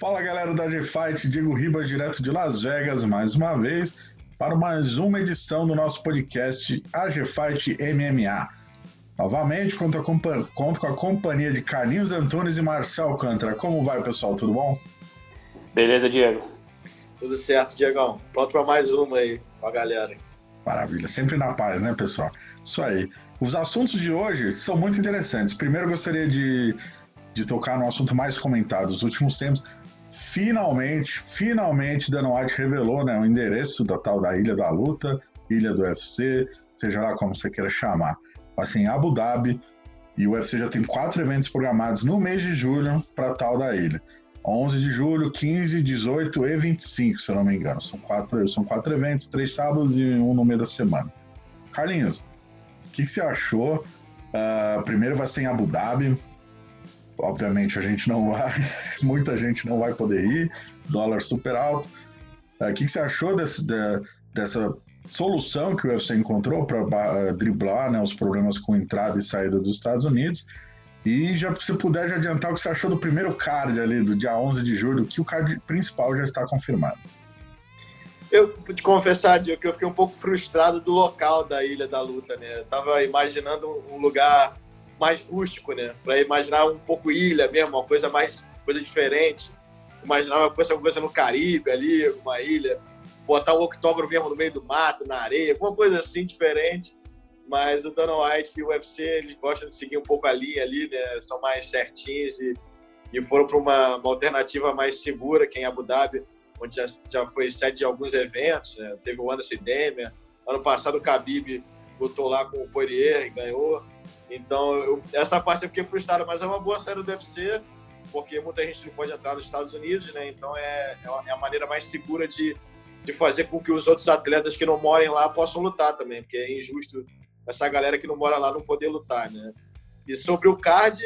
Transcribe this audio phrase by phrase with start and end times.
[0.00, 3.94] Fala galera da G-Fight, Diego Ribas, direto de Las Vegas, mais uma vez,
[4.38, 8.48] para mais uma edição do nosso podcast AG-Fight MMA.
[9.18, 13.54] Novamente, conto, a conto com a companhia de Carlinhos Antunes e Marcel Alcântara.
[13.54, 14.34] Como vai, pessoal?
[14.34, 14.78] Tudo bom?
[15.74, 16.48] Beleza, Diego?
[17.18, 18.18] Tudo certo, Diegão.
[18.32, 20.16] Pronto para mais uma aí com a galera.
[20.64, 22.30] Maravilha, sempre na paz, né, pessoal?
[22.64, 23.06] Isso aí.
[23.38, 25.52] Os assuntos de hoje são muito interessantes.
[25.52, 26.74] Primeiro, eu gostaria de,
[27.34, 29.62] de tocar no assunto mais comentado dos últimos tempos,
[30.10, 35.72] Finalmente, finalmente, Dana White revelou né, o endereço da tal da Ilha da Luta, Ilha
[35.72, 38.16] do UFC, seja lá como você queira chamar.
[38.56, 39.60] Assim, Abu Dhabi,
[40.18, 43.74] e o UFC já tem quatro eventos programados no mês de julho para tal da
[43.74, 44.02] ilha.
[44.46, 47.80] 11 de julho, 15, 18 e 25, se eu não me engano.
[47.80, 51.12] São quatro, são quatro eventos, três sábados e um no meio da semana.
[51.72, 52.24] Carlinhos, o
[52.92, 53.84] que, que você achou?
[54.34, 56.18] Uh, primeiro vai ser em Abu Dhabi,
[57.22, 58.52] obviamente a gente não vai,
[59.02, 60.50] muita gente não vai poder ir,
[60.88, 61.88] dólar super alto.
[62.60, 64.00] O uh, que, que, você achou desse, de,
[64.34, 64.74] dessa
[65.06, 69.58] solução que o UFC encontrou para uh, driblar né, os problemas com entrada e saída
[69.58, 70.46] dos Estados Unidos?
[71.04, 74.14] E já se puder já adiantar o que você achou do primeiro card ali, do
[74.14, 76.98] dia 11 de julho, que o card principal já está confirmado.
[78.30, 81.88] Eu vou te confessar, Diego, que eu fiquei um pouco frustrado do local da Ilha
[81.88, 82.60] da Luta, né?
[82.60, 84.54] Eu tava imaginando um lugar
[85.00, 85.94] mais rústico, né?
[86.04, 89.50] Para imaginar um pouco ilha mesmo, uma coisa mais coisa diferente.
[90.04, 92.78] Imaginar uma coisa, uma coisa no Caribe ali, uma ilha,
[93.26, 96.96] botar um octógono mesmo no meio do mato, na areia, alguma coisa assim diferente.
[97.48, 100.62] Mas o Dana White e o UFC, eles gostam de seguir um pouco a linha
[100.62, 101.20] ali, né?
[101.22, 102.54] São mais certinhos e,
[103.12, 106.22] e foram para uma, uma, alternativa mais segura, que é em Abu Dhabi,
[106.62, 108.96] onde já, já foi sede de alguns eventos, né?
[109.02, 110.12] Teve o Anderson Demian,
[110.46, 111.64] ano passado o Khabib
[112.00, 113.84] botou lá com o Poirier e ganhou.
[114.30, 117.60] Então, eu, essa parte eu fiquei frustrado, mas é uma boa série do UFC,
[118.10, 120.28] porque muita gente não pode entrar nos Estados Unidos, né?
[120.28, 122.56] Então, é, é a maneira mais segura de,
[123.04, 126.38] de fazer com que os outros atletas que não morem lá possam lutar também, porque
[126.38, 127.04] é injusto
[127.46, 129.52] essa galera que não mora lá não poder lutar, né?
[130.06, 131.02] E sobre o card,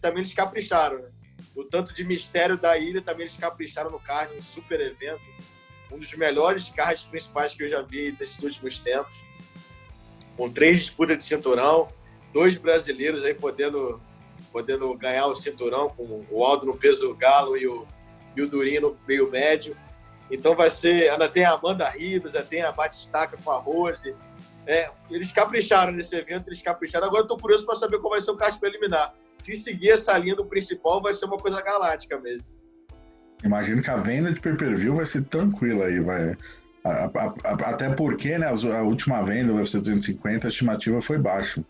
[0.00, 1.10] também eles capricharam, né?
[1.56, 5.22] O tanto de mistério da ilha também eles capricharam no card, um super evento,
[5.90, 9.23] um dos melhores cards principais que eu já vi nesses últimos tempos,
[10.36, 11.88] com três disputas de cinturão,
[12.32, 14.00] dois brasileiros aí podendo,
[14.52, 17.86] podendo ganhar o cinturão, com o Aldo no peso galo e o,
[18.36, 19.76] e o Durinho no meio médio.
[20.30, 21.10] Então vai ser.
[21.10, 24.14] Ainda tem a Amanda Ribas, tem a Batistaca com a Rose.
[24.66, 27.06] É, eles capricharam nesse evento, eles capricharam.
[27.06, 29.14] Agora tô curioso para saber qual vai ser o card preliminar.
[29.36, 32.46] Se seguir essa linha do principal, vai ser uma coisa galáctica mesmo.
[33.44, 36.34] Imagino que a venda de pay-per-view vai ser tranquila aí, vai.
[36.84, 41.64] Até porque, né, a última venda, o UFC 250, a estimativa foi baixo.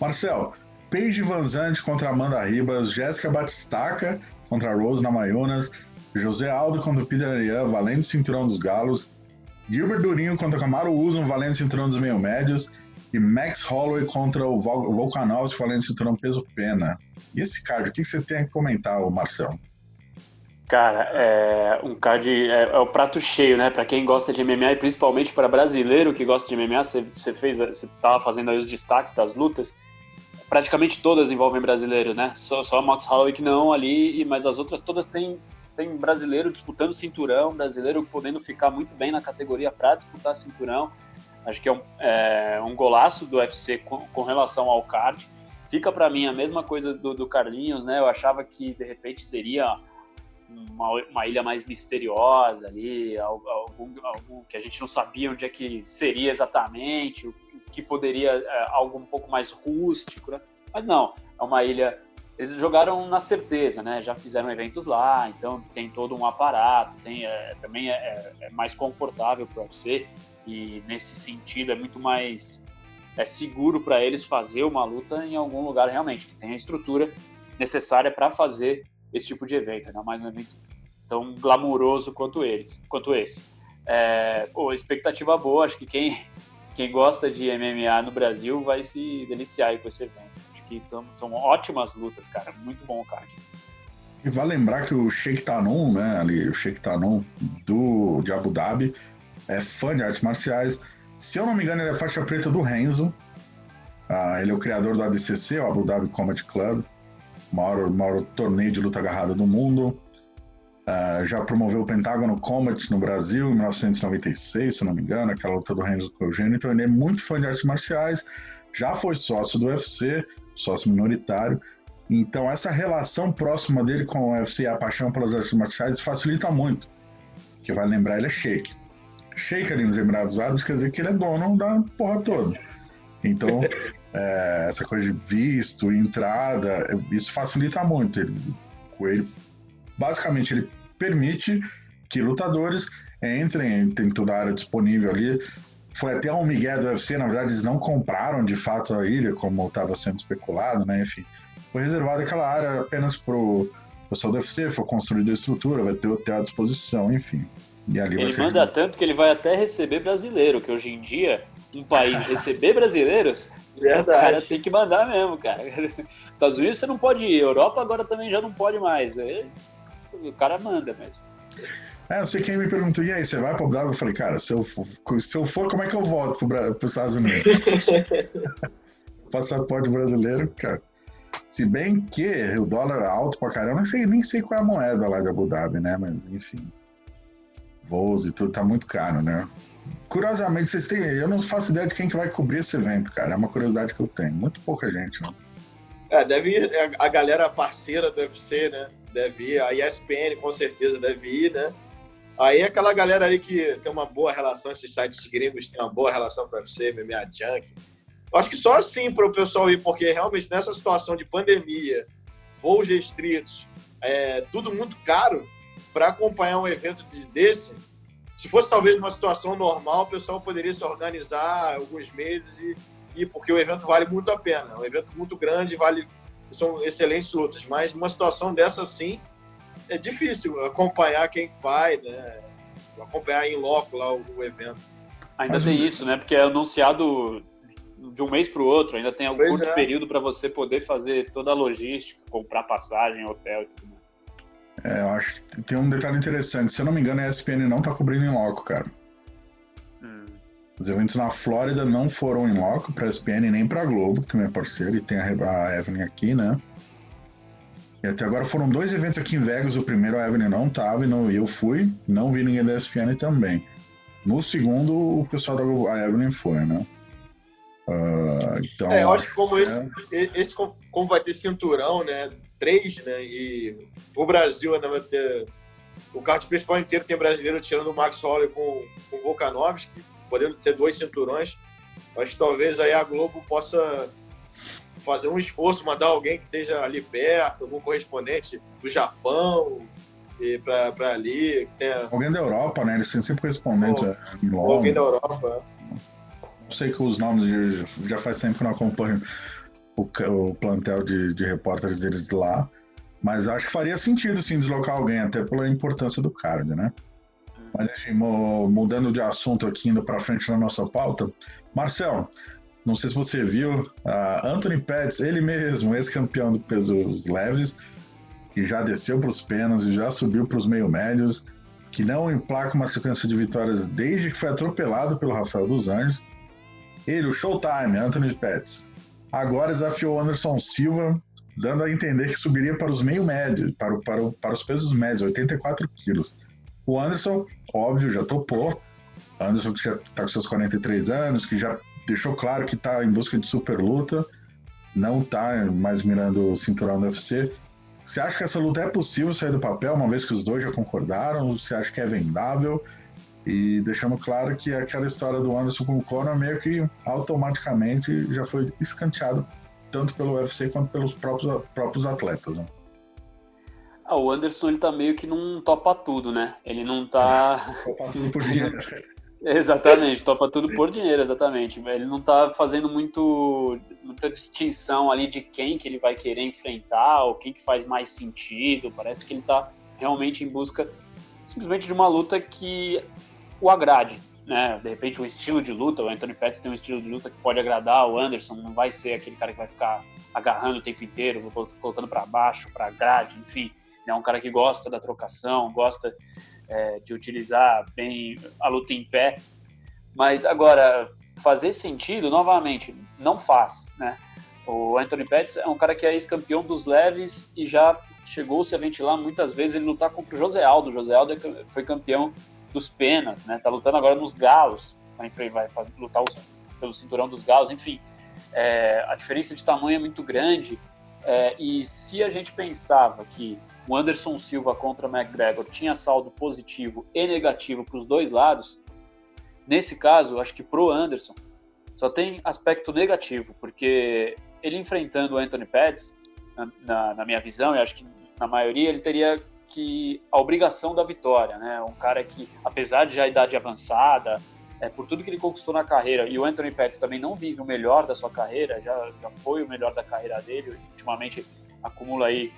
[0.00, 0.52] Marcel,
[0.90, 5.70] Paige Van Zandt contra Amanda Ribas, Jéssica Batistaca contra Rose Namayunas,
[6.14, 9.08] José Aldo contra Peter Arian, valendo cinturão dos galos,
[9.70, 12.70] Gilbert Durinho contra Camaro Uzun, valendo cinturão dos meio-médios,
[13.14, 16.98] e Max Holloway contra o Volkanovski, valendo cinturão peso-pena.
[17.34, 19.58] E esse card, o que você tem a comentar, Marcel?
[20.72, 23.68] Cara, é um card é, é, o prato cheio, né?
[23.68, 27.58] Para quem gosta de MMA e principalmente para brasileiro que gosta de MMA, você, fez,
[27.58, 29.74] você tava fazendo aí os destaques das lutas
[30.48, 32.32] praticamente todas envolvem brasileiro, né?
[32.36, 35.38] Só, só a Max Holloway que não ali, mas as outras todas têm,
[35.76, 40.90] têm brasileiro disputando cinturão, brasileiro podendo ficar muito bem na categoria para disputar cinturão.
[41.44, 45.28] Acho que é um, é, um golaço do UFC com, com, relação ao card.
[45.68, 47.98] Fica para mim a mesma coisa do, do, Carlinhos, né?
[47.98, 49.78] Eu achava que de repente seria
[50.70, 53.92] uma, uma ilha mais misteriosa ali, algum,
[54.48, 57.34] que a gente não sabia onde é que seria exatamente, o,
[57.70, 60.40] que poderia é, algo um pouco mais rústico, né?
[60.72, 61.98] mas não, é uma ilha.
[62.38, 64.00] Eles jogaram na certeza, né?
[64.00, 68.50] Já fizeram eventos lá, então tem todo um aparato, tem é, também é, é, é
[68.50, 70.06] mais confortável para você
[70.46, 72.64] e nesse sentido é muito mais
[73.16, 77.12] é seguro para eles fazer uma luta em algum lugar realmente que tem a estrutura
[77.58, 80.56] necessária para fazer esse tipo de evento, ainda mais um evento
[81.08, 82.40] tão glamouroso quanto
[82.88, 83.42] quanto esse.
[83.84, 86.16] É, pô, expectativa boa, acho que quem
[86.74, 90.30] quem gosta de MMA no Brasil vai se deliciar com esse evento.
[90.52, 92.52] Acho que são, são ótimas lutas, cara.
[92.64, 93.28] Muito bom o card.
[94.24, 97.24] E vai lembrar que o Sheikh Tanum, né, ali, o Sheikh Tanum
[97.66, 98.94] do, de Abu Dhabi,
[99.48, 100.80] é fã de artes marciais.
[101.18, 103.12] Se eu não me engano, ele é faixa preta do Renzo.
[104.08, 106.84] Ah, ele é o criador do ADCC, o Abu Dhabi Combat Club,
[107.52, 109.98] maior, maior torneio de luta agarrada do mundo.
[110.82, 115.54] Uh, já promoveu o Pentágono Combat no Brasil em 1996, se não me engano, aquela
[115.54, 116.56] luta do Renzo com Eugênio.
[116.56, 118.24] Então ele é muito fã de artes marciais,
[118.74, 121.60] já foi sócio do UFC, sócio minoritário,
[122.10, 126.88] Então, essa relação próxima dele com o UFC, a paixão pelas artes marciais, facilita muito.
[127.62, 128.74] Que vai lembrar, ele é shake.
[129.36, 132.58] Shake ali nos Emirados Árabes quer dizer que ele é dono da porra toda.
[133.24, 133.60] Então,
[134.14, 138.20] é, essa coisa de visto, entrada, isso facilita muito.
[138.20, 138.34] Ele,
[139.00, 139.28] ele,
[139.98, 140.68] basicamente, ele
[140.98, 141.60] permite
[142.08, 142.86] que lutadores
[143.22, 145.38] entrem, tem toda a área disponível ali.
[145.94, 149.32] Foi até um migué do UFC, na verdade, eles não compraram de fato a ilha,
[149.34, 151.02] como estava sendo especulado, né?
[151.02, 151.24] Enfim,
[151.72, 153.70] foi reservada aquela área apenas para o
[154.08, 157.46] pessoal do UFC, foi construída a estrutura, vai ter hotel à disposição, enfim.
[157.88, 161.44] Ele manda tanto que ele vai até receber brasileiro, que hoje em dia,
[161.74, 164.18] um país receber brasileiros, Verdade.
[164.18, 165.62] o cara tem que mandar mesmo, cara.
[166.32, 169.16] Estados Unidos você não pode ir, Europa agora também já não pode mais.
[170.12, 171.22] O cara manda mesmo.
[172.08, 173.90] É, não sei quem me perguntou, e aí, você vai para o W?
[173.90, 174.84] Eu falei, cara, se eu, for,
[175.18, 177.42] se eu for, como é que eu volto para os Estados Unidos?
[179.32, 180.82] Passaporte brasileiro, cara.
[181.48, 184.62] Se bem que o dólar é alto pra caramba, nem sei, nem sei qual é
[184.62, 185.96] a moeda lá de Abu Dhabi, né?
[185.98, 186.70] Mas, enfim.
[187.84, 189.48] Voos e tudo tá muito caro, né?
[190.08, 191.00] Curiosamente, vocês têm.
[191.00, 193.32] Eu não faço ideia de quem que vai cobrir esse evento, cara.
[193.32, 194.32] É uma curiosidade que eu tenho.
[194.32, 195.32] Muito pouca gente, né?
[196.10, 198.88] É, deve ir a galera parceira do UFC, né?
[199.12, 199.62] Deve ir.
[199.62, 201.72] A ESPN com certeza deve ir, né?
[202.38, 206.10] Aí aquela galera ali que tem uma boa relação, esses sites gringos têm uma boa
[206.10, 207.72] relação com o UFC, MMA Junk.
[208.34, 212.06] Acho que só assim para o pessoal ir, porque realmente nessa situação de pandemia,
[212.60, 213.68] voos restritos,
[214.00, 215.46] é, tudo muito caro,
[215.92, 217.74] para acompanhar um evento desse,
[218.42, 222.76] se fosse talvez numa situação normal, o pessoal poderia se organizar alguns meses e
[223.14, 224.72] ir, porque o evento vale muito a pena.
[224.74, 226.08] É um evento muito grande, vale
[226.50, 229.20] são excelentes lutas, mas numa situação dessa assim,
[229.88, 232.40] é difícil acompanhar quem vai, né?
[233.00, 234.80] Acompanhar em loco lá o, o evento.
[235.38, 236.16] Ainda Mas, tem isso, né?
[236.16, 237.44] Porque é anunciado
[237.96, 239.72] de um mês para o outro, ainda tem um curto é.
[239.72, 243.91] período para você poder fazer toda a logística, comprar passagem, hotel e tudo mais.
[244.84, 246.72] É, eu acho que tem um detalhe interessante.
[246.72, 248.86] Se eu não me engano, a ESPN não está cobrindo em loco, cara.
[250.02, 250.26] Hum.
[250.78, 254.20] Os eventos na Flórida não foram em loco para a ESPN nem para a Globo,
[254.20, 256.60] que também é parceiro, e tem a, a Evelyn aqui, né?
[258.02, 259.76] E até agora foram dois eventos aqui em Vegas.
[259.76, 263.64] O primeiro a Evelyn não estava e eu fui, não vi ninguém da ESPN também.
[264.26, 266.84] No segundo, o pessoal da a Evelyn foi, né?
[267.86, 270.30] Uh, então, é, eu acho que como, esse, é.
[270.34, 272.30] esse, como vai ter cinturão, né?
[272.62, 273.24] Três, né?
[273.24, 275.46] E o Brasil ainda vai ter.
[276.14, 279.90] O kart principal inteiro tem brasileiro tirando o Max Holler com, com o Volkanovski,
[280.30, 281.58] podendo ter dois cinturões.
[282.16, 284.08] Acho que talvez aí a Globo possa
[284.98, 289.84] fazer um esforço, mandar alguém que esteja ali perto, algum correspondente do Japão,
[290.64, 291.68] para ali.
[291.76, 292.08] Tenha...
[292.12, 292.94] Alguém da Europa, né?
[292.94, 294.76] Eles têm sempre correspondentes é, em Londres.
[294.76, 295.64] Alguém da Europa.
[296.62, 299.20] Não sei que os nomes, já faz tempo que não acompanho
[299.96, 302.68] o, o plantel de, de repórteres deles de lá.
[303.22, 306.92] Mas acho que faria sentido, sim, deslocar alguém, até pela importância do card, né?
[307.76, 311.30] Mas, enfim, mudando de assunto aqui, indo para frente na nossa pauta.
[311.74, 312.28] Marcel,
[312.84, 317.76] não sei se você viu, uh, Anthony Pettis, ele mesmo, ex-campeão do pesos leves,
[318.50, 321.44] que já desceu para os penas e já subiu para os meio-médios,
[321.90, 326.22] que não emplaca uma sequência de vitórias desde que foi atropelado pelo Rafael dos Anjos.
[327.06, 328.88] Ele, o Showtime, Anthony Pettis,
[329.32, 331.20] agora desafiou Anderson Silva,
[331.56, 335.88] dando a entender que subiria para os meio-médios, para, para, para os pesos médios, 84
[335.96, 336.36] quilos.
[336.86, 338.80] O Anderson, óbvio, já topou.
[339.40, 343.10] Anderson que já está com seus 43 anos, que já deixou claro que está em
[343.10, 344.24] busca de super luta,
[344.94, 347.52] não está mais mirando o cinturão do UFC.
[348.04, 350.62] Você acha que essa luta é possível sair do papel, uma vez que os dois
[350.62, 351.56] já concordaram?
[351.56, 352.82] Você acha que é vendável?
[353.44, 358.44] E deixando claro que aquela história do Anderson com o Conor meio que automaticamente já
[358.44, 359.46] foi escanteado
[359.90, 362.56] tanto pelo UFC quanto pelos próprios, próprios atletas.
[362.56, 362.66] Né?
[364.04, 366.54] Ah, o Anderson ele tá meio que não topa tudo, né?
[366.64, 367.76] Ele não tá.
[367.84, 368.78] topa tudo por dinheiro.
[369.44, 371.80] exatamente, topa tudo por dinheiro, exatamente.
[371.80, 377.24] Ele não tá fazendo muito, muita distinção ali de quem que ele vai querer enfrentar,
[377.24, 378.92] ou quem que faz mais sentido.
[378.94, 380.88] Parece que ele tá realmente em busca
[381.46, 383.04] simplesmente de uma luta que
[383.62, 384.80] o agrade, né?
[384.82, 387.38] De repente o estilo de luta, o Anthony Pettis tem um estilo de luta que
[387.38, 390.04] pode agradar, o Anderson não vai ser aquele cara que vai ficar
[390.34, 391.48] agarrando o tempo inteiro,
[391.80, 393.70] colocando para baixo, para grade, enfim.
[394.04, 396.12] É um cara que gosta da trocação, gosta
[396.68, 399.36] é, de utilizar bem a luta em pé.
[400.12, 404.18] Mas agora, fazer sentido, novamente, não faz, né?
[404.66, 408.78] O Anthony Pettis é um cara que é ex-campeão dos leves e já chegou-se a
[408.78, 410.90] ventilar muitas vezes ele lutar contra o José Aldo.
[410.90, 411.36] O José Aldo é
[411.70, 412.32] foi campeão
[412.72, 413.58] dos penas, né?
[413.58, 416.22] Tá lutando agora nos galos, vai, vai fazer, lutar
[416.80, 418.00] pelo cinturão dos galos, enfim.
[418.52, 420.78] É, a diferença de tamanho é muito grande
[421.24, 423.56] É, e se a gente pensava que
[423.88, 428.80] o Anderson Silva contra o McGregor tinha saldo positivo e negativo para os dois lados,
[429.66, 431.34] nesse caso, acho que pro Anderson
[431.96, 436.12] só tem aspecto negativo, porque ele enfrentando o Anthony Pettis,
[436.56, 438.06] na, na, na minha visão, e acho que
[438.40, 439.36] na maioria, ele teria
[439.72, 441.80] que a obrigação da vitória, né?
[441.82, 444.40] Um cara que, apesar de já idade avançada,
[444.80, 447.60] é, por tudo que ele conquistou na carreira, e o Anthony Pettis também não vive
[447.60, 451.46] o melhor da sua carreira, já, já foi o melhor da carreira dele, ultimamente
[451.82, 452.52] acumula aí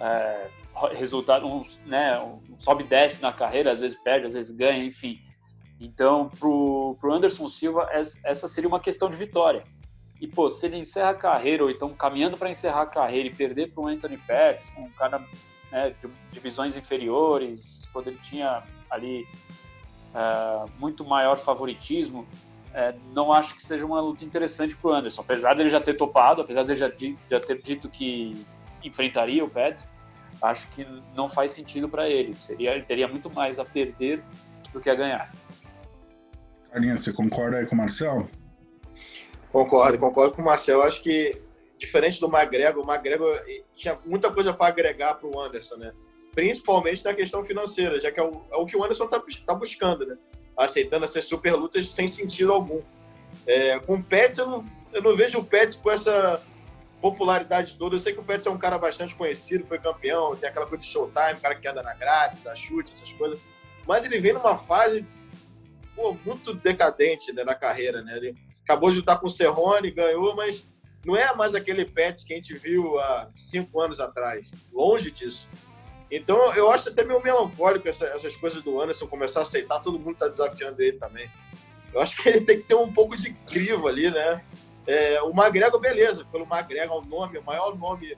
[0.00, 0.48] é,
[0.94, 4.82] resultado, um, né, um sobe e desce na carreira, às vezes perde, às vezes ganha,
[4.84, 5.20] enfim.
[5.78, 9.64] Então, pro, pro Anderson Silva, essa seria uma questão de vitória.
[10.20, 13.34] E, pô, se ele encerra a carreira, ou então caminhando para encerrar a carreira e
[13.34, 15.22] perder para o Anthony Pettis, um cara
[15.70, 19.26] né, de divisões inferiores, quando ele tinha ali
[20.14, 25.20] uh, muito maior favoritismo, uh, não acho que seja uma luta interessante para o Anderson.
[25.20, 26.90] Apesar dele já ter topado, apesar dele já,
[27.30, 28.44] já ter dito que
[28.82, 29.88] enfrentaria o Pettis,
[30.42, 32.34] acho que não faz sentido para ele.
[32.34, 34.22] Seria, ele teria muito mais a perder
[34.72, 35.32] do que a ganhar.
[36.70, 38.28] Carlinhos, você concorda aí com o Marcel?
[39.50, 40.82] Concordo, concordo com o Marcel.
[40.82, 41.32] Acho que,
[41.78, 43.40] diferente do McGregor, o McGregor
[43.74, 45.92] tinha muita coisa para agregar para o Anderson, né?
[46.34, 49.54] Principalmente na questão financeira, já que é o, é o que o Anderson está tá
[49.54, 50.16] buscando, né?
[50.56, 52.82] Aceitando essas super lutas sem sentido algum.
[53.46, 56.42] É, com o Pets, eu não, eu não vejo o Pets com essa
[57.00, 57.94] popularidade toda.
[57.94, 60.82] Eu sei que o Pets é um cara bastante conhecido, foi campeão, tem aquela coisa
[60.82, 63.38] de showtime, cara que anda na grade, dá chute, essas coisas.
[63.86, 65.06] Mas ele vem numa fase
[65.94, 68.16] pô, muito decadente né, na carreira, né?
[68.16, 70.68] Ele acabou de lutar com o Cerrone, ganhou, mas
[71.04, 74.50] não é mais aquele Pets que a gente viu há cinco anos atrás.
[74.72, 75.48] Longe disso.
[76.10, 79.98] Então, eu acho até meio melancólico essa, essas coisas do Anderson começar a aceitar, todo
[79.98, 81.30] mundo está desafiando ele também.
[81.92, 84.42] Eu acho que ele tem que ter um pouco de crivo ali, né?
[84.86, 88.16] É, o McGregor, beleza, pelo McGregor, é o nome, o maior nome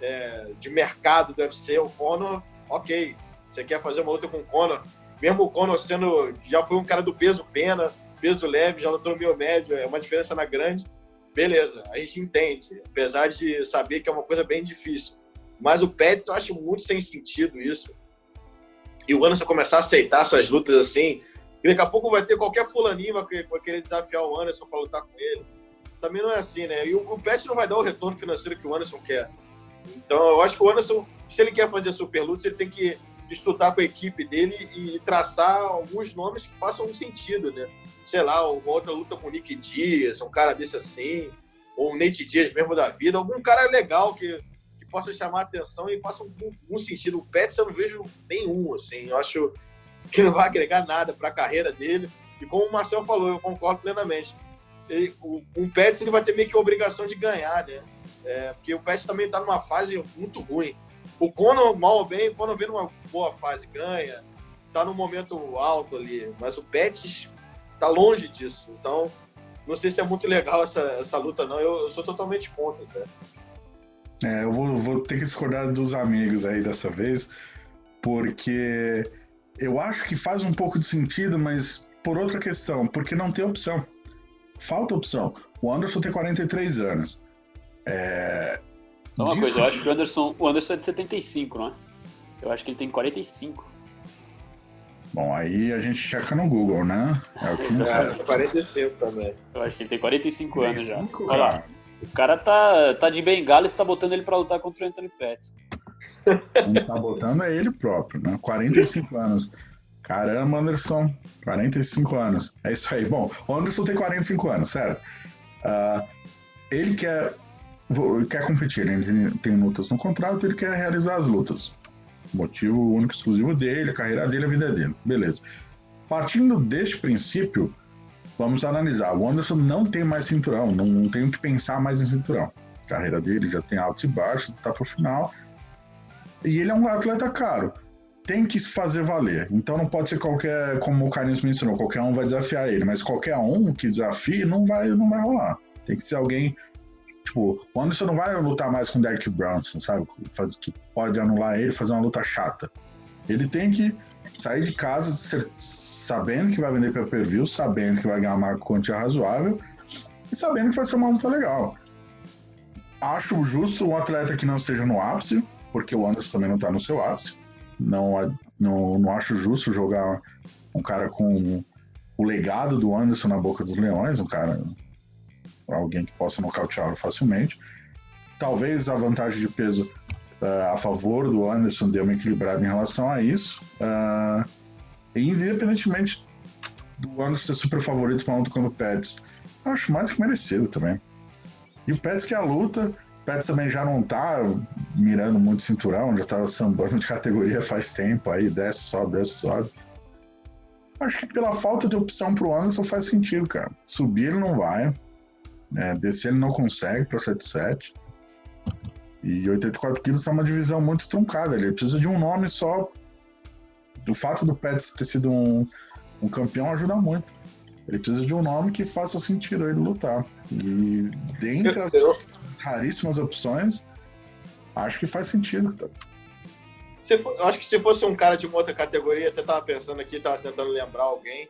[0.00, 3.16] é, de mercado deve ser o Conor, ok.
[3.50, 4.82] Você quer fazer uma luta com o Conor,
[5.20, 9.12] mesmo o Conor sendo, já foi um cara do peso pena, peso leve, já lutou
[9.12, 10.84] no meio médio, é uma diferença na grande,
[11.34, 15.14] beleza, a gente entende, apesar de saber que é uma coisa bem difícil.
[15.60, 17.98] Mas o Pérez eu acho muito sem sentido isso.
[19.06, 21.22] E o Anderson começar a aceitar essas lutas assim,
[21.62, 25.02] e daqui a pouco vai ter qualquer fulaninho vai querer desafiar o Anderson para lutar
[25.02, 25.44] com ele.
[26.00, 26.86] Também não é assim, né?
[26.86, 29.30] E o, Pérez não vai dar o retorno financeiro que o Anderson quer.
[29.96, 32.98] Então eu acho que o Anderson, se ele quer fazer super lutas, ele tem que
[33.30, 37.68] estudar com a equipe dele e traçar alguns nomes que façam um sentido, né?
[38.10, 41.30] sei lá, uma outra luta com o Nick Dias, um cara desse assim,
[41.76, 44.40] ou o Nate Dias mesmo da vida, algum cara legal que,
[44.78, 46.34] que possa chamar a atenção e faça um,
[46.68, 47.18] um sentido.
[47.18, 49.52] O Pets eu não vejo nenhum, assim, eu acho
[50.10, 52.10] que não vai agregar nada para a carreira dele.
[52.40, 54.34] E como o Marcel falou, eu concordo plenamente.
[54.88, 57.80] Ele, o, o Pets ele vai ter meio que a obrigação de ganhar, né?
[58.24, 60.74] É, porque o Pets também está numa fase muito ruim.
[61.18, 64.24] O Conor, mal ou bem, o Conor vem numa boa fase, ganha,
[64.72, 66.32] tá num momento alto ali.
[66.40, 67.28] Mas o Pets
[67.78, 68.70] tá longe disso.
[68.78, 69.10] Então,
[69.66, 71.60] não sei se é muito legal essa, essa luta, não.
[71.60, 73.06] Eu, eu sou totalmente contra, cara.
[74.24, 77.28] É, eu vou, vou ter que discordar dos amigos aí dessa vez,
[78.02, 79.02] porque
[79.58, 83.44] eu acho que faz um pouco de sentido, mas por outra questão, porque não tem
[83.44, 83.84] opção.
[84.58, 85.34] Falta opção.
[85.62, 87.22] O Anderson tem 43 anos.
[87.86, 88.60] É...
[89.24, 91.72] Uma coisa, eu acho que o Anderson, o Anderson é de 75, não é?
[92.42, 93.70] Eu acho que ele tem 45.
[95.12, 97.20] Bom, aí a gente checa no Google, né?
[97.42, 99.34] É o que não é, 45 também.
[99.54, 101.32] Eu acho que ele tem 45, 45 anos já.
[101.32, 101.64] Olha lá.
[102.02, 105.08] O cara tá, tá de bengala e está botando ele para lutar contra o Anthony
[105.08, 105.52] Pettis.
[106.54, 108.38] Quem tá botando é ele próprio, né?
[108.40, 109.50] 45 anos.
[110.02, 112.54] Caramba, Anderson, 45 anos.
[112.64, 113.04] É isso aí.
[113.04, 115.00] Bom, o Anderson tem 45 anos, certo?
[115.64, 116.08] Uh,
[116.70, 117.34] ele quer,
[118.28, 121.72] quer competir, ele tem lutas no contrato, ele quer realizar as lutas.
[122.32, 124.94] Motivo único exclusivo dele, a carreira dele, a vida dele.
[125.04, 125.40] Beleza.
[126.08, 127.74] Partindo deste princípio,
[128.38, 129.16] vamos analisar.
[129.16, 132.52] O Anderson não tem mais cinturão, não, não tem o que pensar mais em cinturão.
[132.84, 135.32] A carreira dele já tem altos e baixos, está pro final.
[136.44, 137.72] E ele é um atleta caro.
[138.24, 139.48] Tem que fazer valer.
[139.50, 143.02] Então não pode ser qualquer, como o Carlinhos mencionou, qualquer um vai desafiar ele, mas
[143.02, 145.58] qualquer um que desafie não vai, não vai rolar.
[145.84, 146.56] Tem que ser alguém
[147.24, 150.06] Tipo, o Anderson não vai lutar mais com o Derek Brunson, sabe?
[150.32, 152.70] Faz, que pode anular ele fazer uma luta chata.
[153.28, 153.96] Ele tem que
[154.38, 158.34] sair de casa ser, sabendo que vai vender pay per view, sabendo que vai ganhar
[158.34, 159.58] uma quantia razoável
[160.32, 161.76] e sabendo que vai ser uma luta legal.
[163.00, 166.70] Acho justo um atleta que não esteja no ápice, porque o Anderson também não está
[166.70, 167.34] no seu ápice.
[167.78, 170.20] Não, não, não acho justo jogar
[170.74, 171.64] um cara com
[172.16, 174.62] o legado do Anderson na boca dos leões, um cara
[175.76, 177.58] alguém que possa nocauteá-lo facilmente.
[178.38, 179.90] talvez a vantagem de peso
[180.42, 183.62] uh, a favor do Anderson deu uma equilibrada em relação a isso.
[183.80, 184.48] Uh,
[185.14, 186.24] independentemente
[186.98, 189.18] do Anderson ser super favorito para luta contra o Pets,
[189.64, 191.00] acho mais que merecido também.
[191.86, 194.38] E o Pets que é a luta, o Pets também já não tá
[194.96, 199.70] mirando muito cinturão, já tá sambando de categoria faz tempo, aí desce, sobe, desce, sobe.
[201.00, 203.70] Acho que pela falta de opção pro Anderson faz sentido, cara.
[203.86, 204.92] Subir ele não vai,
[205.76, 207.94] é, descer ele não consegue para 77.
[209.22, 211.54] E 84 quilos tá uma divisão muito truncada.
[211.54, 212.90] Ele precisa de um nome só.
[214.04, 215.66] Do fato do Pets ter sido um,
[216.22, 217.32] um campeão ajuda muito.
[217.86, 220.24] Ele precisa de um nome que faça sentido ele lutar.
[220.50, 221.92] E dentre as
[222.60, 223.84] raríssimas opções,
[224.74, 225.76] acho que faz sentido.
[227.22, 230.00] For, eu acho que se fosse um cara de uma outra categoria, até tava pensando
[230.00, 231.48] aqui, tava tentando lembrar alguém.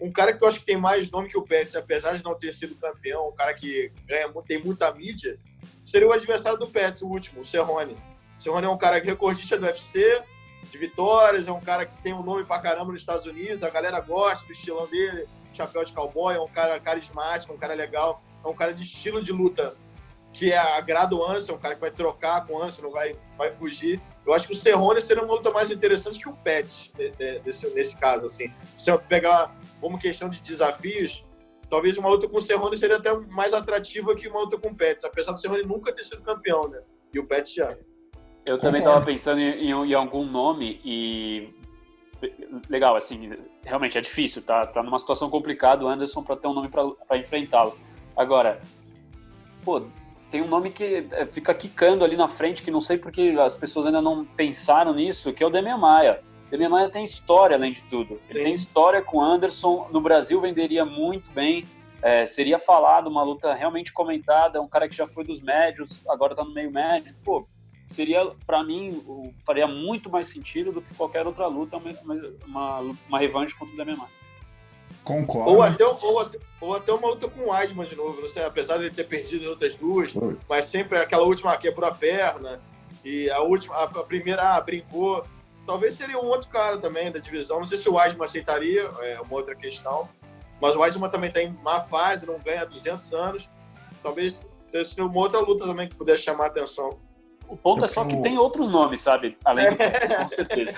[0.00, 2.34] Um cara que eu acho que tem mais nome que o Pérez, apesar de não
[2.34, 5.38] ter sido campeão, um cara que ganha, tem muita mídia,
[5.84, 7.96] seria o adversário do Pérez, o último, o Cerrone.
[8.38, 10.22] O Cerrone é um cara recordista do UFC,
[10.70, 13.70] de vitórias, é um cara que tem um nome pra caramba nos Estados Unidos, a
[13.70, 18.22] galera gosta do estilão dele, chapéu de cowboy, é um cara carismático, um cara legal,
[18.44, 19.76] é um cara de estilo de luta
[20.32, 23.16] que é, agrada o Anderson, um cara que vai trocar com o Anderson, não vai,
[23.36, 24.00] vai fugir.
[24.28, 26.92] Eu acho que o Cerrone seria uma luta mais interessante que o Pet
[27.46, 28.52] nesse, nesse caso, assim.
[28.76, 31.24] Se eu pegar como questão de desafios,
[31.70, 34.74] talvez uma luta com o Cerrone seria até mais atrativa que uma luta com o
[34.74, 36.82] Pet, apesar do Cerrone nunca ter sido campeão, né?
[37.10, 37.74] E o Pet já.
[38.44, 41.54] Eu também estava pensando em, em, em, algum nome e
[42.68, 43.30] legal, assim,
[43.64, 44.66] realmente é difícil, tá?
[44.66, 47.78] Tá numa situação complicada o Anderson para ter um nome para enfrentá-lo.
[48.14, 48.60] Agora,
[49.64, 49.86] pô,
[50.30, 53.54] tem um nome que é, fica quicando ali na frente, que não sei porque as
[53.54, 56.20] pessoas ainda não pensaram nisso, que é o Demian Maia.
[56.50, 58.20] Demian Maia tem história, além de tudo.
[58.28, 58.44] Ele Sim.
[58.44, 59.88] tem história com Anderson.
[59.90, 61.66] No Brasil venderia muito bem.
[62.00, 64.58] É, seria falado, uma luta realmente comentada.
[64.58, 67.14] É um cara que já foi dos médios, agora tá no meio médio.
[67.24, 67.46] Pô,
[67.86, 71.90] seria, para mim, faria muito mais sentido do que qualquer outra luta, uma,
[72.46, 74.18] uma, uma revanche contra o Demian Maia.
[75.08, 75.50] Concordo.
[75.50, 78.44] Ou até, ou, até, ou até uma luta com o Weidman de novo, não sei,
[78.44, 80.12] apesar de ele ter perdido as outras duas,
[80.46, 82.60] mas sempre aquela última quebrou a perna,
[83.02, 85.24] e a última, a, a primeira ah, brincou.
[85.66, 87.58] Talvez seria um outro cara também da divisão.
[87.58, 90.06] Não sei se o Weidman aceitaria, é uma outra questão.
[90.60, 93.48] Mas o Weidman também tem tá má fase, não ganha 200 anos.
[94.02, 96.98] Talvez seja uma outra luta também que pudesse chamar a atenção.
[97.48, 99.38] O ponto é só que tem outros nomes, sabe?
[99.42, 99.76] Além do
[100.20, 100.76] com certeza.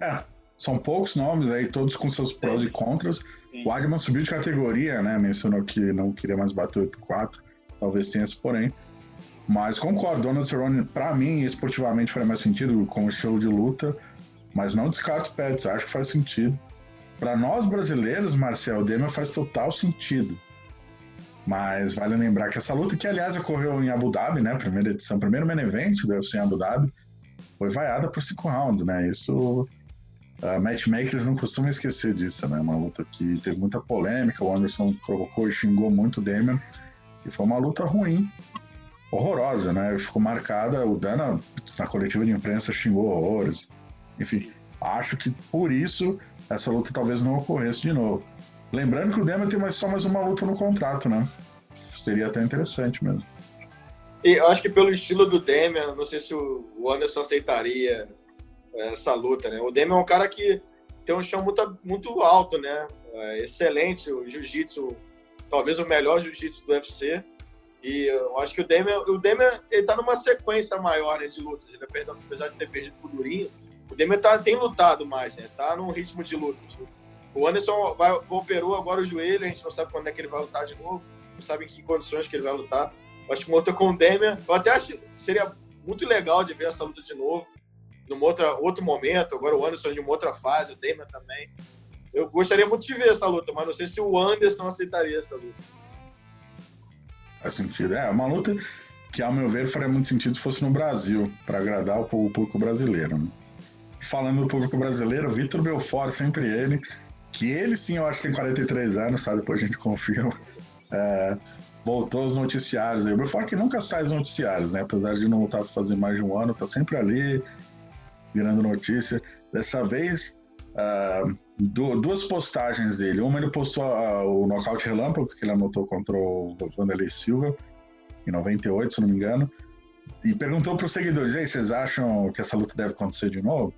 [0.00, 0.35] É.
[0.58, 3.20] São poucos nomes aí, todos com seus prós e contras.
[3.50, 3.64] Sim.
[3.66, 5.18] O Agman subiu de categoria, né?
[5.18, 7.40] Mencionou que não queria mais bater 8-4.
[7.78, 8.72] Talvez tenha esse porém.
[9.46, 13.96] Mas concordo, Donald Cerrone, pra mim, esportivamente faria mais sentido com o estilo de luta.
[14.54, 16.58] Mas não descarto o Pets, acho que faz sentido.
[17.20, 20.38] Para nós brasileiros, Marcel Demian faz total sentido.
[21.46, 24.54] Mas vale lembrar que essa luta, que aliás ocorreu em Abu Dhabi, né?
[24.56, 26.92] Primeira edição, primeiro main event do UFC em Abu Dhabi,
[27.58, 29.08] foi vaiada por cinco rounds, né?
[29.08, 29.68] Isso
[30.42, 32.60] Uh, matchmakers não costumam esquecer disso, né?
[32.60, 36.60] Uma luta que teve muita polêmica, o Anderson provocou e xingou muito o Damian,
[37.24, 38.30] e foi uma luta ruim,
[39.10, 39.98] horrorosa, né?
[39.98, 41.40] Ficou marcada, o Dana,
[41.78, 43.68] na coletiva de imprensa, xingou horrores.
[44.20, 46.18] Enfim, acho que por isso
[46.50, 48.22] essa luta talvez não ocorresse de novo.
[48.72, 51.26] Lembrando que o Damian tem mais, só mais uma luta no contrato, né?
[51.74, 53.24] Seria até interessante mesmo.
[54.22, 58.08] E eu acho que pelo estilo do Damian, não sei se o Anderson aceitaria
[58.76, 59.60] essa luta, né?
[59.60, 60.60] O Demian é um cara que
[61.04, 62.86] tem um chão muito, muito alto, né?
[63.12, 64.94] É excelente o jiu-jitsu,
[65.48, 67.24] talvez o melhor jiu-jitsu do UFC.
[67.82, 71.40] E eu acho que o Demian, o Demian ele tá numa sequência maior né, de
[71.40, 71.68] lutas.
[71.68, 73.50] Ele, apesar de ter perdido pro Durinho,
[73.90, 75.48] o Demian tá, tem lutado mais, né?
[75.56, 76.76] Tá num ritmo de lutas.
[77.34, 80.28] O Anderson vai, operou agora o joelho, a gente não sabe quando é que ele
[80.28, 81.02] vai lutar de novo,
[81.34, 82.92] não sabe em que condições que ele vai lutar.
[83.28, 85.52] Eu acho que uma luta com o Demian, eu até acho que seria
[85.86, 87.46] muito legal de ver essa luta de novo
[88.08, 89.34] num outra, outro momento.
[89.34, 91.48] Agora o Anderson de uma outra fase, o Damon também.
[92.12, 95.34] Eu gostaria muito de ver essa luta, mas não sei se o Anderson aceitaria essa
[95.34, 95.62] luta.
[97.42, 97.94] Faz sentido.
[97.94, 98.56] É, uma luta
[99.12, 102.58] que, ao meu ver, faria muito sentido se fosse no Brasil, para agradar o público
[102.58, 103.18] brasileiro.
[103.18, 103.28] Né?
[104.00, 106.80] Falando do público brasileiro, Vitor Belfort, sempre ele,
[107.32, 109.34] que ele sim, eu acho que tem 43 anos, tá?
[109.34, 110.32] Depois a gente confirma.
[110.90, 111.36] É,
[111.84, 113.12] voltou aos noticiários aí.
[113.12, 114.80] O Belfort que nunca sai dos noticiários, né?
[114.80, 117.42] Apesar de não estar fazendo mais de um ano, tá sempre ali,
[118.34, 119.20] virando notícia.
[119.52, 120.38] Dessa vez,
[120.74, 123.20] uh, duas postagens dele.
[123.20, 127.56] Uma ele postou uh, o nocaute relâmpago que ele anotou contra o Vanderlei Silva,
[128.26, 129.50] em 98, se não me engano,
[130.24, 133.72] e perguntou para os seguidores: Ei, vocês acham que essa luta deve acontecer de novo?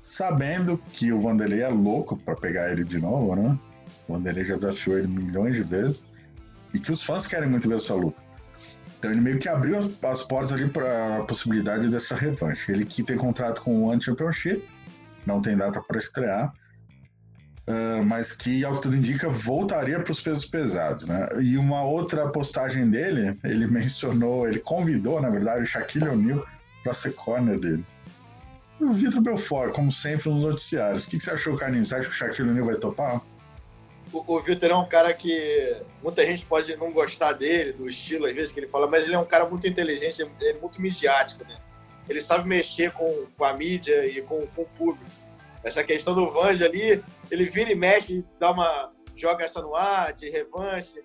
[0.00, 3.58] Sabendo que o Vanderlei é louco para pegar ele de novo, né?
[4.06, 6.04] O Vanderlei já desafiou ele milhões de vezes
[6.74, 8.22] e que os fãs querem muito ver essa luta.
[9.04, 12.72] Então ele meio que abriu as, as portas ali para a possibilidade dessa revanche.
[12.72, 14.66] Ele que tem contrato com o One Championship,
[15.26, 16.50] não tem data para estrear,
[17.68, 21.26] uh, mas que, ao que tudo indica, voltaria para os pesos pesados, né?
[21.42, 26.42] E uma outra postagem dele, ele mencionou, ele convidou, na verdade, o Shaquille O'Neal
[26.82, 27.84] para ser corner dele.
[28.80, 31.04] O Vitor Belfort, como sempre nos noticiários.
[31.04, 31.88] O que, que você achou, Carlinhos?
[31.88, 33.20] Você acha que o Shaquille O'Neal vai topar?
[34.14, 38.26] O, o Vitor é um cara que muita gente pode não gostar dele, do estilo,
[38.26, 41.42] às vezes, que ele fala, mas ele é um cara muito inteligente, é muito midiático,
[41.42, 41.58] né?
[42.08, 45.10] Ele sabe mexer com, com a mídia e com, com o público.
[45.64, 50.12] Essa questão do Vanja ali, ele vira e mexe, dá uma, joga essa no ar,
[50.12, 51.02] de revanche.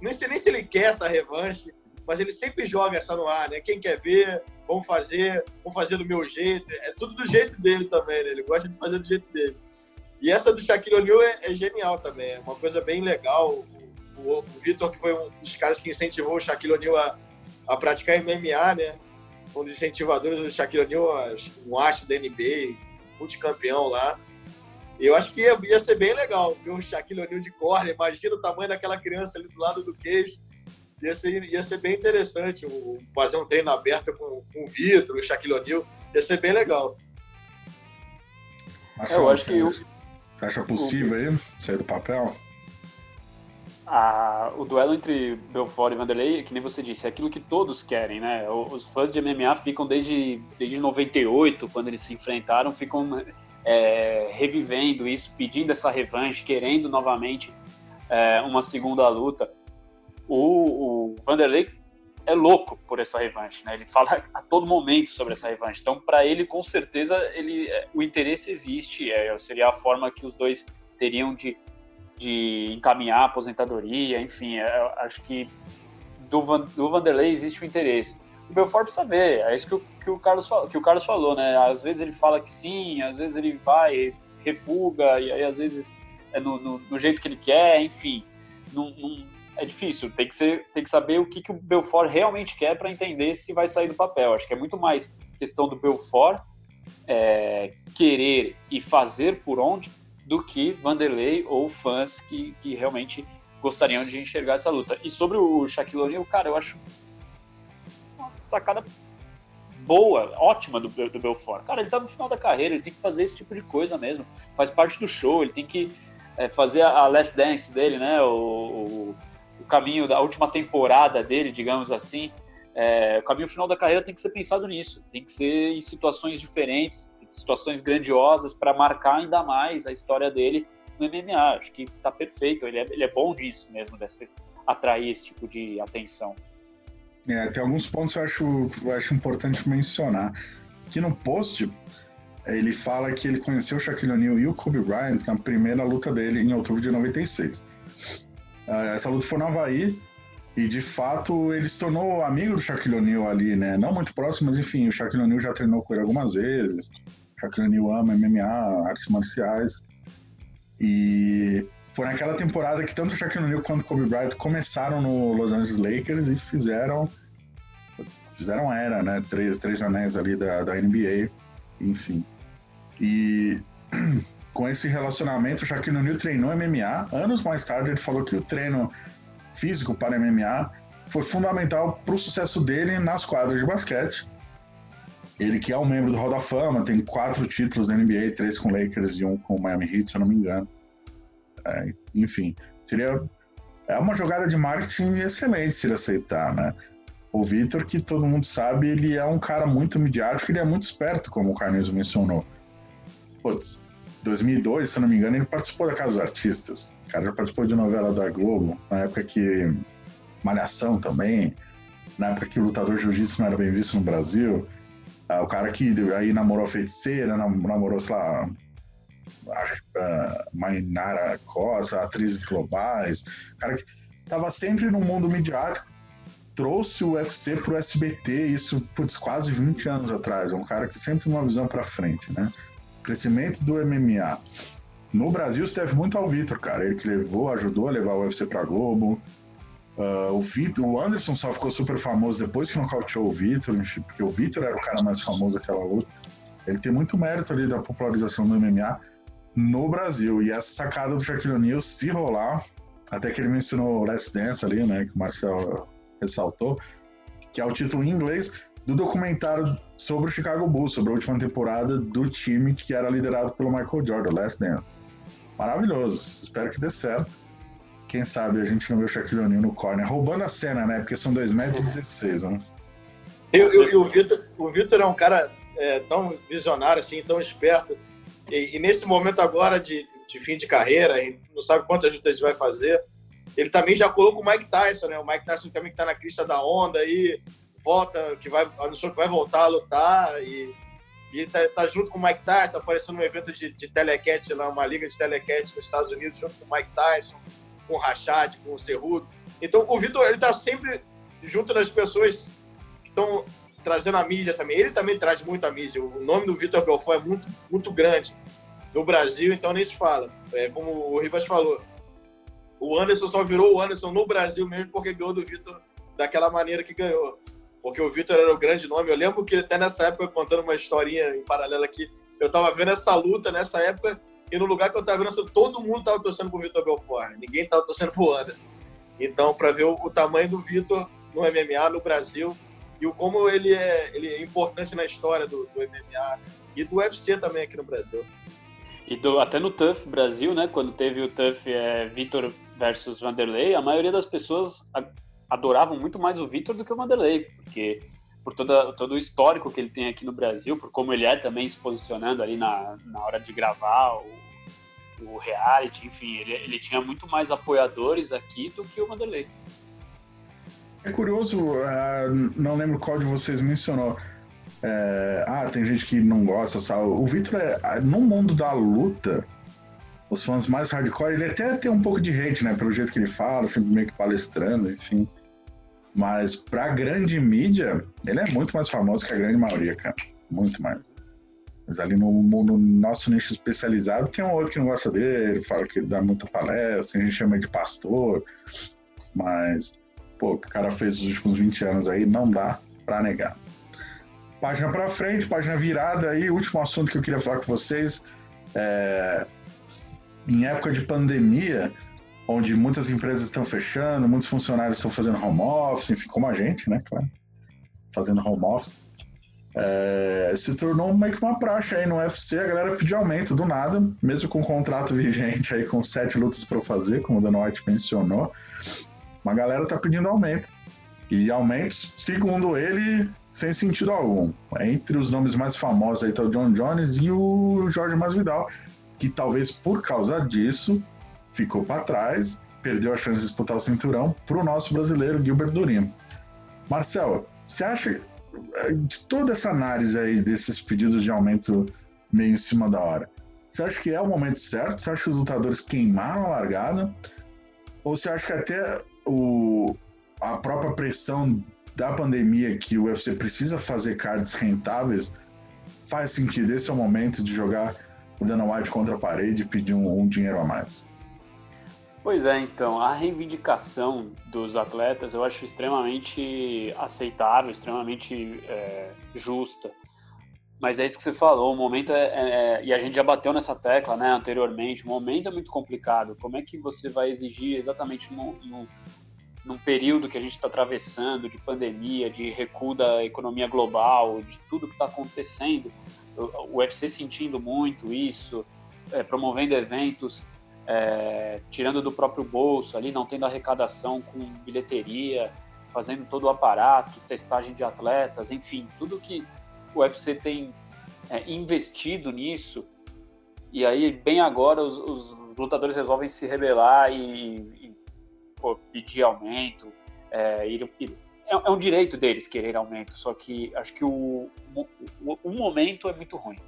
[0.00, 1.74] Nem sei nem se ele quer essa revanche,
[2.06, 3.60] mas ele sempre joga essa no ar, né?
[3.60, 6.70] Quem quer ver, vamos fazer, vamos fazer do meu jeito.
[6.70, 8.30] É tudo do jeito dele também, né?
[8.30, 9.56] Ele gosta de fazer do jeito dele.
[10.24, 13.50] E essa do Shaquille O'Neal é, é, genial também, é uma coisa bem legal.
[13.50, 13.66] O,
[14.16, 17.18] o, o Vitor, que foi um dos caras que incentivou o Shaquille O'Neal a,
[17.68, 18.98] a praticar MMA, né?
[19.54, 22.74] Um dos incentivadores do Shaquille O'Neal, um astro da NBA,
[23.20, 24.18] multicampeão lá.
[24.98, 27.94] E eu acho que ia, ia, ser bem legal ver o Shaquille O'Neal de corner.
[27.94, 30.40] Imagina o tamanho daquela criança ali do lado do queijo.
[31.02, 35.16] Ia ser, ia ser bem interessante o, fazer um treino aberto com, com o Vitor,
[35.16, 35.86] o Shaquille O'Neal.
[36.14, 36.96] Ia ser bem legal.
[39.06, 39.58] É, eu acho que...
[39.58, 39.70] Eu...
[40.46, 42.34] Acha possível aí sair do papel?
[43.86, 47.82] a, o duelo entre Belfort e Vanderlei, que nem você disse, é aquilo que todos
[47.82, 48.48] querem, né?
[48.48, 53.22] Os fãs de MMA ficam desde, desde 98, quando eles se enfrentaram, ficam
[53.64, 57.52] é, revivendo isso, pedindo essa revanche, querendo novamente
[58.08, 59.50] é, uma segunda luta.
[60.26, 61.68] O, o, Vanderlei
[62.26, 63.74] é louco por essa revanche, né?
[63.74, 65.80] Ele fala a todo momento sobre essa revanche.
[65.80, 69.10] Então, para ele, com certeza, ele, é, o interesse existe.
[69.10, 70.66] É, seria a forma que os dois
[70.98, 71.56] teriam de
[72.16, 75.48] de encaminhar a aposentadoria, enfim, é, acho que
[76.30, 78.16] do, Van, do Vanderlei existe o interesse.
[78.48, 81.34] O Belfort precisa ver, é isso que o, que o, Carlos, que o Carlos falou,
[81.34, 81.56] né?
[81.56, 85.92] Às vezes ele fala que sim, às vezes ele vai, refuga, e aí às vezes
[86.32, 88.22] é no, no, no jeito que ele quer, enfim.
[88.72, 89.24] Não, não,
[89.56, 92.76] é difícil, tem que, ser, tem que saber o que, que o Belfort realmente quer
[92.76, 94.34] para entender se vai sair do papel.
[94.34, 96.42] Acho que é muito mais questão do Belfort
[97.06, 99.90] é, querer e fazer por onde
[100.26, 103.24] do que Vanderlei ou fãs que, que realmente
[103.60, 104.98] gostariam de enxergar essa luta.
[105.04, 106.78] E sobre o Shaquille O'Neal, cara, eu acho
[108.18, 108.84] uma sacada
[109.86, 111.64] boa, ótima do, do Belfort.
[111.64, 113.98] Cara, ele tá no final da carreira, ele tem que fazer esse tipo de coisa
[113.98, 114.26] mesmo.
[114.56, 115.92] Faz parte do show, ele tem que
[116.36, 118.20] é, fazer a last dance dele, né?
[118.22, 119.16] O, o,
[119.60, 122.32] o, caminho da última temporada dele, digamos assim.
[122.74, 125.80] É, o caminho final da carreira tem que ser pensado nisso, tem que ser em
[125.80, 130.66] situações diferentes, situações grandiosas para marcar ainda mais a história dele
[130.98, 131.56] no MMA.
[131.56, 134.28] Acho que tá perfeito, ele é, ele é bom disso mesmo, desse,
[134.66, 136.34] atrair esse tipo de atenção.
[137.26, 140.32] É, tem alguns pontos que eu acho, eu acho importante mencionar.
[140.86, 141.70] Aqui no post,
[142.46, 146.12] ele fala que ele conheceu o Shaquille O'Neal e o Kobe Bryant na primeira luta
[146.12, 147.64] dele em outubro de 96.
[148.66, 149.98] Ah, essa luta foi no Havaí,
[150.56, 153.76] e de fato ele se tornou amigo do Shaquille O'Neal ali, né?
[153.76, 156.90] Não muito próximo, mas enfim, o Shaquille O'Neal já treinou com ele algumas vezes.
[157.40, 159.82] Shaquille O'Neal ama MMA, artes marciais.
[160.80, 165.32] E foi naquela temporada que tanto o Shaquille O'Neal quanto o Kobe Bryant começaram no
[165.32, 167.08] Los Angeles Lakers e fizeram
[168.34, 169.24] fizeram era, né?
[169.28, 171.30] Três, três anéis ali da, da NBA,
[171.80, 172.24] enfim.
[173.00, 173.56] E
[174.54, 177.08] com esse relacionamento, o Shaquille O'Neal treinou MMA.
[177.12, 178.90] Anos mais tarde, ele falou que o treino
[179.52, 180.70] físico para MMA
[181.08, 184.26] foi fundamental para o sucesso dele nas quadras de basquete.
[185.38, 188.56] Ele que é um membro do Hall da Fama, tem quatro títulos da NBA, três
[188.56, 190.68] com Lakers e um com Miami Heat, se eu não me engano.
[191.66, 193.20] É, enfim, seria
[193.88, 196.72] é uma jogada de marketing excelente se ele aceitar, né?
[197.32, 200.82] O Vitor, que todo mundo sabe, ele é um cara muito midiático, ele é muito
[200.82, 202.46] esperto, como o Carneiro mencionou.
[203.42, 203.82] Putz,
[204.24, 206.96] 2002, se não me engano, ele participou da Casa dos Artistas.
[207.06, 209.72] O cara já participou de novela da Globo, na época que.
[210.42, 211.54] Malhação também,
[212.18, 214.68] na época que o lutador jiu-jitsu não era bem visto no Brasil.
[215.26, 218.50] Ah, o cara que aí namorou a feiticeira, namorou, sei lá,
[219.52, 219.82] acho
[220.52, 223.22] Mainara Costa, atrizes globais.
[223.54, 223.84] O cara que
[224.28, 225.86] tava sempre no mundo midiático,
[226.54, 230.52] trouxe o UFC pro SBT, isso, putz, quase 20 anos atrás.
[230.52, 232.52] É um cara que sempre tem uma visão para frente, né?
[233.04, 234.40] Crescimento do MMA
[235.14, 236.84] no Brasil se deve muito ao Vitor, cara.
[236.84, 239.22] Ele que levou, ajudou a levar o UFC pra Globo.
[239.96, 244.22] Uh, o, Vitor, o Anderson só ficou super famoso depois que nocauteou o Vitor, porque
[244.24, 246.08] o Vitor era o cara mais famoso daquela luta.
[246.66, 248.98] Ele tem muito mérito ali da popularização do MMA
[249.54, 250.42] no Brasil.
[250.42, 252.64] E essa sacada do Shaquille O'Neal, se rolar,
[253.12, 255.86] até que ele mencionou o Last Dance ali, né, que o Marcel
[256.20, 256.76] ressaltou,
[257.52, 258.50] que é o título em inglês
[258.86, 263.52] do documentário sobre o Chicago Bulls, sobre a última temporada do time que era liderado
[263.54, 264.96] pelo Michael Jordan, Last Dance.
[265.58, 267.36] Maravilhoso, espero que dê certo.
[268.08, 270.98] Quem sabe a gente não vê o Shaquille O'Neal no corner, roubando a cena, né?
[270.98, 272.58] Porque são 2 metros e 16, né?
[273.52, 274.10] Eu, eu, eu, o,
[274.72, 277.96] Victor, o é um cara é, tão visionário, assim, tão esperto.
[278.50, 281.14] E, e, nesse momento agora de, de fim de carreira,
[281.54, 283.02] não sabe quantas lutas ele vai fazer,
[283.56, 285.18] ele também já colocou o Mike Tyson, né?
[285.18, 287.40] O Mike Tyson também que está na crista da onda aí,
[287.84, 290.74] volta, que vai, anunciou que vai voltar a lutar e,
[291.32, 294.68] e tá, tá junto com o Mike Tyson, aparecendo num evento de, de telecat lá,
[294.68, 297.36] uma liga de telecat nos Estados Unidos, junto com o Mike Tyson,
[297.86, 299.28] com o Rachad, com o Cerrudo.
[299.60, 301.02] Então o Vitor, ele tá sempre
[301.42, 302.56] junto das pessoas
[303.02, 303.44] que estão
[303.82, 304.78] trazendo a mídia também.
[304.78, 306.02] Ele também traz muita mídia.
[306.02, 308.34] O nome do Vitor Belfort é muito, muito grande
[308.94, 310.32] no Brasil, então nem se fala.
[310.54, 311.82] É, como o Ribas falou,
[312.80, 315.80] o Anderson só virou o Anderson no Brasil mesmo porque ganhou do Vitor
[316.16, 317.38] daquela maneira que ganhou
[317.84, 319.10] porque o Vitor era o grande nome.
[319.10, 322.90] Eu lembro que até nessa época, contando uma historinha em paralelo aqui, eu tava vendo
[322.90, 324.18] essa luta nessa época
[324.50, 327.68] e no lugar que eu tava vendo, todo mundo tava torcendo pro Vitor Belfort, ninguém
[327.68, 328.70] tava torcendo pro Anderson.
[329.20, 332.56] Então, para ver o, o, tamanho do Vitor no MMA no Brasil
[332.98, 336.38] e o como ele é, ele é importante na história do, do MMA
[336.74, 338.24] e do UFC também aqui no Brasil.
[339.06, 343.74] E do, até no TUF Brasil, né, quando teve o TUF é, Vitor versus Vanderlei,
[343.74, 344.90] a maioria das pessoas
[345.54, 348.02] adoravam muito mais o Vitor do que o Vanderlei, porque
[348.42, 351.36] por toda, todo o histórico que ele tem aqui no Brasil, por como ele é
[351.36, 354.26] também se posicionando ali na, na hora de gravar o,
[355.26, 359.46] o reality, enfim, ele, ele tinha muito mais apoiadores aqui do que o Vanderlei.
[361.04, 364.16] É curioso, uh, não lembro qual de vocês mencionou.
[364.82, 367.04] É, ah, tem gente que não gosta, sabe?
[367.04, 369.46] O Vitor, é, no mundo da luta,
[370.28, 372.74] os fãs mais hardcore, ele até tem um pouco de hate, né?
[372.74, 375.28] Pelo jeito que ele fala, sempre meio que palestrando, enfim.
[376.14, 380.14] Mas pra grande mídia, ele é muito mais famoso que a grande maioria, cara.
[380.50, 381.12] Muito mais.
[381.86, 385.86] Mas ali no, no nosso nicho especializado, tem um outro que não gosta dele, fala
[385.86, 388.44] que dá muita palestra, a gente chama de pastor.
[389.34, 389.92] Mas,
[390.38, 393.58] pô, o cara fez os últimos 20 anos aí, não dá pra negar.
[394.60, 398.22] Página pra frente, página virada aí, último assunto que eu queria falar com vocês.
[398.74, 399.46] É,
[400.48, 401.92] em época de pandemia,
[402.46, 406.88] onde muitas empresas estão fechando, muitos funcionários estão fazendo home office, enfim, como a gente,
[406.90, 407.28] né, claro,
[408.12, 408.94] fazendo home office,
[409.76, 413.64] é, se tornou meio que uma praxe aí no UFC, a galera pediu aumento do
[413.64, 417.58] nada, mesmo com o contrato vigente aí com sete lutas para fazer, como o Dan
[417.58, 418.52] White mencionou,
[419.44, 420.72] uma galera tá pedindo aumento.
[421.30, 424.52] E aumentos, segundo ele, sem sentido algum.
[424.80, 428.68] Entre os nomes mais famosos aí tá o John Jones e o Jorge Masvidal,
[429.18, 431.02] que talvez por causa disso
[431.54, 435.70] ficou para trás, perdeu a chance de disputar o cinturão para o nosso brasileiro Gilbert
[435.70, 436.12] Durin.
[436.90, 438.20] Marcel, você acha
[439.06, 441.86] de toda essa análise aí desses pedidos de aumento
[442.30, 443.30] meio em cima da hora,
[443.74, 445.02] você acha que é o momento certo?
[445.02, 447.12] Você acha que os lutadores queimaram a largada?
[448.04, 449.96] Ou você acha que até o,
[450.40, 451.60] a própria pressão
[451.96, 455.32] da pandemia que o UFC precisa fazer cards rentáveis
[456.02, 456.72] faz sentido?
[456.72, 457.96] Esse é o momento de jogar
[458.38, 461.02] o Dana White contra a parede e pedir um, um dinheiro a mais.
[462.24, 469.92] Pois é, então, a reivindicação dos atletas eu acho extremamente aceitável, extremamente é, justa.
[470.80, 473.22] Mas é isso que você falou, o momento é, é, é, E a gente já
[473.22, 476.34] bateu nessa tecla né, anteriormente, o momento é muito complicado.
[476.40, 478.88] Como é que você vai exigir exatamente no, no,
[479.62, 484.58] num período que a gente está atravessando, de pandemia, de recuo da economia global, de
[484.70, 485.92] tudo que está acontecendo,
[486.38, 488.64] o UFC sentindo muito isso,
[489.12, 490.46] é, promovendo eventos,
[490.86, 495.52] é, tirando do próprio bolso ali, não tendo arrecadação com bilheteria,
[495.92, 499.46] fazendo todo o aparato, testagem de atletas, enfim, tudo que
[499.94, 500.74] o UFC tem
[501.30, 502.84] é, investido nisso.
[503.72, 507.96] E aí, bem agora, os, os lutadores resolvem se rebelar e, e
[508.56, 509.92] pô, pedir aumento,
[510.30, 511.16] é, ir, ir,
[511.46, 514.86] é, é, um direito deles querer aumento, só que acho que o, o,
[515.42, 516.58] o momento é muito ruim.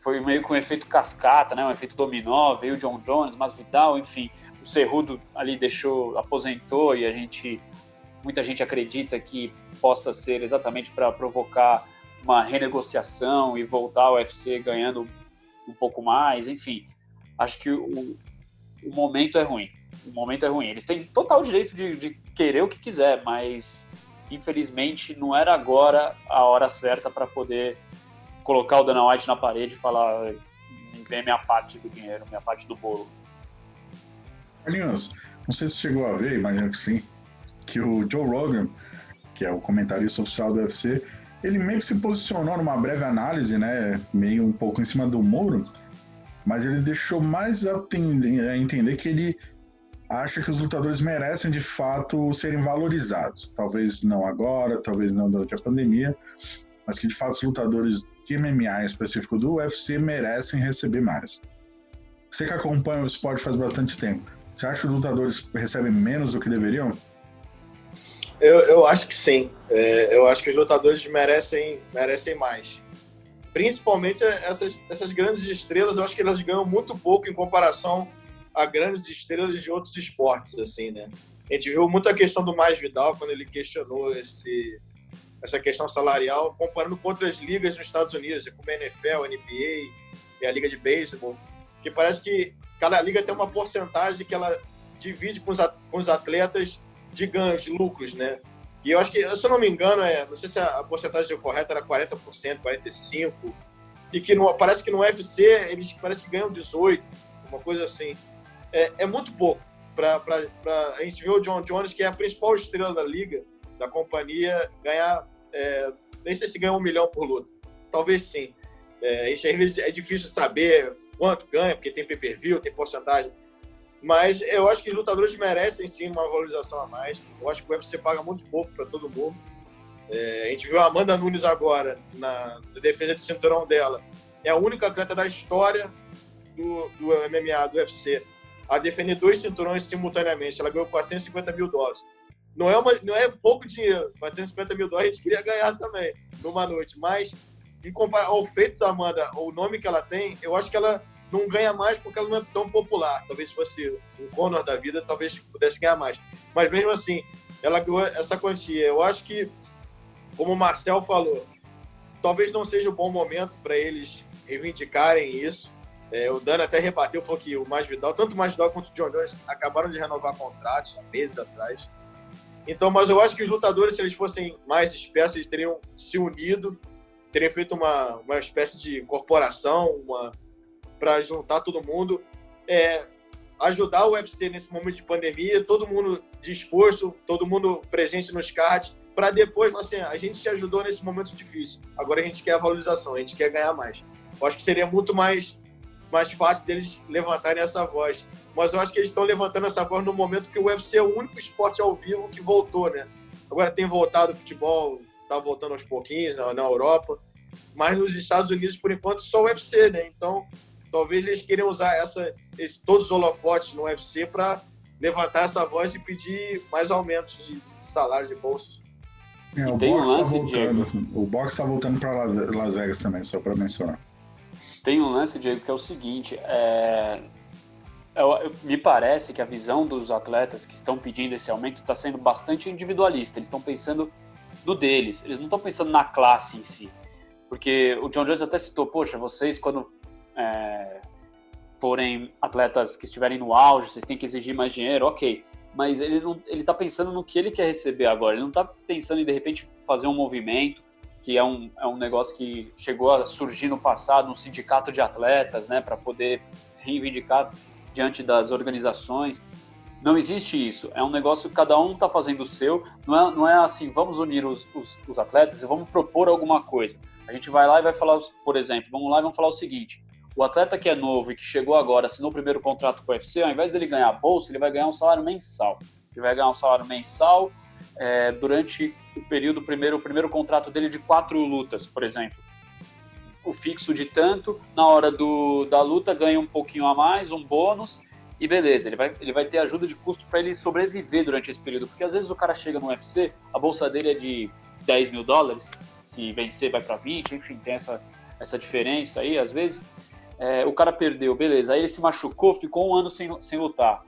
[0.00, 1.64] Foi meio que um efeito cascata, né?
[1.64, 4.30] um efeito dominó, veio o John Jones, Masvidal, enfim,
[4.62, 7.60] o Cerrudo ali deixou, aposentou e a gente,
[8.24, 11.86] muita gente acredita que possa ser exatamente para provocar
[12.22, 15.06] uma renegociação e voltar ao UFC ganhando
[15.68, 16.86] um pouco mais, enfim,
[17.38, 18.16] acho que o,
[18.82, 19.70] o momento é ruim.
[20.06, 20.68] O momento é ruim.
[20.68, 23.88] Eles têm total direito de, de querer o que quiser, mas
[24.30, 27.76] infelizmente não era agora a hora certa para poder
[28.44, 30.32] colocar o Dana White na parede e falar
[31.08, 33.08] vem minha parte do dinheiro, minha parte do bolo.
[34.64, 35.12] Carlinhos,
[35.46, 37.02] não sei se chegou a ver, imagino que sim,
[37.66, 38.68] que o Joe Rogan,
[39.34, 41.02] que é o comentarista oficial do UFC,
[41.42, 45.22] ele meio que se posicionou numa breve análise, né, meio um pouco em cima do
[45.22, 45.64] muro,
[46.44, 49.38] mas ele deixou mais a, a entender que ele
[50.08, 53.48] acha que os lutadores merecem de fato serem valorizados.
[53.50, 56.16] Talvez não agora, talvez não durante a pandemia,
[56.86, 61.40] mas que de fato os lutadores de MMA em específico do UFC merecem receber mais.
[62.30, 66.34] Você que acompanha o esporte faz bastante tempo, você acha que os lutadores recebem menos
[66.34, 66.96] do que deveriam?
[68.40, 69.50] Eu, eu acho que sim.
[69.68, 72.80] É, eu acho que os lutadores merecem, merecem mais.
[73.52, 78.06] Principalmente essas, essas grandes estrelas, eu acho que elas ganham muito pouco em comparação
[78.54, 81.08] a grandes estrelas de outros esportes, assim, né?
[81.50, 84.80] A gente viu muita questão do Mais Vidal quando ele questionou esse,
[85.42, 89.90] essa questão salarial, comparando com outras ligas nos Estados Unidos, como a NFL, a NBA
[90.42, 91.36] e a Liga de Beisebol,
[91.82, 94.60] que parece que cada liga tem uma porcentagem que ela
[94.98, 95.52] divide com
[95.98, 96.80] os atletas
[97.12, 98.38] de ganhos, de lucros, né?
[98.84, 101.36] E eu acho que, se eu não me engano, é, não sei se a porcentagem
[101.36, 103.32] correta era 40%, 45%,
[104.12, 107.02] e que parece que no UFC eles parece que ganham 18%,
[107.48, 108.14] uma coisa assim.
[108.72, 109.60] É, é muito pouco.
[109.94, 113.02] Pra, pra, pra, a gente vê o John Jones, que é a principal estrela da
[113.02, 113.42] liga,
[113.78, 115.26] da companhia, ganhar.
[115.52, 115.92] É,
[116.24, 117.48] nem sei se ganha um milhão por luta.
[117.90, 118.54] Talvez sim.
[119.02, 123.32] É, a gente, às vezes é difícil saber quanto ganha, porque tem pay-per-view, tem porcentagem.
[124.02, 127.20] Mas eu acho que os lutadores merecem sim uma valorização a mais.
[127.40, 129.36] Eu acho que o UFC paga muito pouco para todo mundo.
[130.08, 134.02] É, a gente viu a Amanda Nunes agora, na, na, defesa de cinturão dela.
[134.42, 135.90] É a única atleta da história
[136.56, 138.22] do, do MMA, do UFC,
[138.68, 140.60] a defender dois cinturões simultaneamente.
[140.60, 142.02] Ela ganhou 450 mil dólares.
[142.56, 144.12] Não é, uma, não é pouco dinheiro.
[144.18, 146.98] 450 mil dólares a gente queria ganhar também numa noite.
[146.98, 147.34] Mas,
[147.84, 151.02] em comparação ao feito da Amanda, o nome que ela tem, eu acho que ela
[151.32, 153.24] não ganha mais porque ela não é tão popular.
[153.26, 156.20] Talvez se fosse um Conor da vida, talvez pudesse ganhar mais.
[156.54, 157.22] Mas mesmo assim,
[157.62, 158.86] ela ganhou essa quantia.
[158.86, 159.50] Eu acho que,
[160.36, 161.46] como o Marcel falou,
[162.20, 165.70] talvez não seja o um bom momento para eles reivindicarem isso.
[166.12, 169.10] É, o Dano até rebateu, falou que o Masvidal, tanto o Masvidal quanto o John
[169.10, 171.88] Jones acabaram de renovar contratos há meses atrás.
[172.70, 176.16] Então, mas eu acho que os lutadores, se eles fossem mais espertos, eles teriam se
[176.18, 176.78] unido,
[177.32, 180.30] teriam feito uma, uma espécie de corporação, uma,
[180.96, 182.22] para juntar todo mundo,
[182.68, 183.08] é,
[183.58, 188.94] ajudar o UFC nesse momento de pandemia, todo mundo disposto, todo mundo presente nos cards,
[189.16, 192.58] para depois, assim, a gente te ajudou nesse momento difícil, agora a gente quer a
[192.58, 194.00] valorização, a gente quer ganhar mais.
[194.40, 195.58] Eu acho que seria muito mais,
[196.10, 198.26] mais fácil deles levantarem essa voz.
[198.54, 201.02] Mas eu acho que eles estão levantando essa voz no momento que o UFC é
[201.02, 203.06] o único esporte ao vivo que voltou, né?
[203.50, 207.18] Agora tem voltado o futebol, tá voltando aos pouquinhos na, na Europa,
[207.74, 210.08] mas nos Estados Unidos, por enquanto, só o UFC, né?
[210.08, 210.46] Então,
[210.90, 214.60] talvez eles queiram usar essa, esse, todos os holofotes no UFC para
[215.00, 218.80] levantar essa voz e pedir mais aumentos de, de salário de bolsas.
[219.56, 222.74] É, o, tem box um tá lance, tá voltando, o box está voltando para Las
[222.74, 223.98] Vegas também, só para mencionar.
[224.82, 227.20] Tem um lance, Diego, que é o seguinte: é...
[228.14, 231.94] Eu, eu, me parece que a visão dos atletas que estão pedindo esse aumento está
[231.94, 233.38] sendo bastante individualista.
[233.38, 234.12] Eles estão pensando
[234.66, 236.90] no deles, eles não estão pensando na classe em si.
[237.48, 239.90] Porque o John Jones até citou: Poxa, vocês, quando
[240.36, 241.00] é,
[241.80, 245.44] forem atletas que estiverem no auge, vocês têm que exigir mais dinheiro, ok.
[245.74, 248.34] Mas ele não, ele está pensando no que ele quer receber agora.
[248.34, 250.82] Ele não está pensando em de repente fazer um movimento
[251.22, 255.00] que é um, é um negócio que chegou a surgir no passado, um sindicato de
[255.00, 256.42] atletas, né, para poder
[256.78, 257.52] reivindicar
[257.92, 259.42] diante das organizações.
[260.02, 260.90] Não existe isso.
[260.94, 262.84] É um negócio que cada um está fazendo o seu.
[263.06, 266.62] Não é, não é assim, vamos unir os, os, os atletas e vamos propor alguma
[266.62, 266.98] coisa.
[267.28, 269.52] A gente vai lá e vai falar, por exemplo, vamos lá e vamos falar o
[269.52, 270.02] seguinte:
[270.34, 273.14] o atleta que é novo e que chegou agora, assinou o primeiro contrato com o
[273.14, 275.78] UFC, ao invés dele ganhar a bolsa, ele vai ganhar um salário mensal.
[276.12, 277.52] Ele vai ganhar um salário mensal
[277.96, 282.38] é, durante o período primeiro, o primeiro contrato dele de quatro lutas, por exemplo.
[283.44, 287.42] O fixo de tanto, na hora do, da luta ganha um pouquinho a mais, um
[287.42, 288.00] bônus,
[288.38, 291.60] e beleza, ele vai, ele vai ter ajuda de custo para ele sobreviver durante esse
[291.60, 294.50] período, porque às vezes o cara chega no UFC, a bolsa dele é de
[294.82, 295.70] 10 mil dólares,
[296.02, 298.02] se vencer vai para 20, enfim, tem essa,
[298.38, 299.82] essa diferença aí, às vezes,
[300.40, 301.74] é, o cara perdeu, beleza.
[301.74, 304.02] Aí ele se machucou, ficou um ano sem, sem lutar.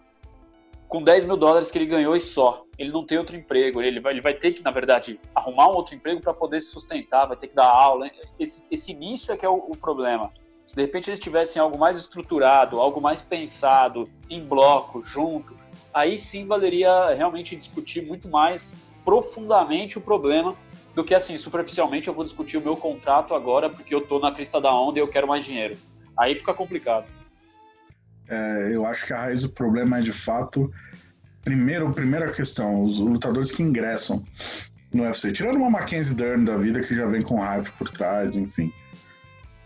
[0.92, 2.66] Com 10 mil dólares que ele ganhou e só.
[2.78, 3.80] Ele não tem outro emprego.
[3.80, 6.66] Ele vai, ele vai ter que, na verdade, arrumar um outro emprego para poder se
[6.66, 8.10] sustentar, vai ter que dar aula.
[8.38, 10.30] Esse, esse início é que é o, o problema.
[10.66, 15.56] Se de repente eles tivessem algo mais estruturado, algo mais pensado, em bloco, junto,
[15.94, 20.54] aí sim valeria realmente discutir muito mais profundamente o problema
[20.94, 24.30] do que assim, superficialmente eu vou discutir o meu contrato agora porque eu tô na
[24.30, 25.74] crista da onda e eu quero mais dinheiro.
[26.18, 27.06] Aí fica complicado.
[28.28, 30.72] É, eu acho que a raiz do problema é de fato.
[31.42, 34.24] Primeiro, primeira questão, os lutadores que ingressam
[34.92, 35.32] no UFC.
[35.32, 38.72] Tirando uma Mackenzie Dern da vida que já vem com hype por trás, enfim.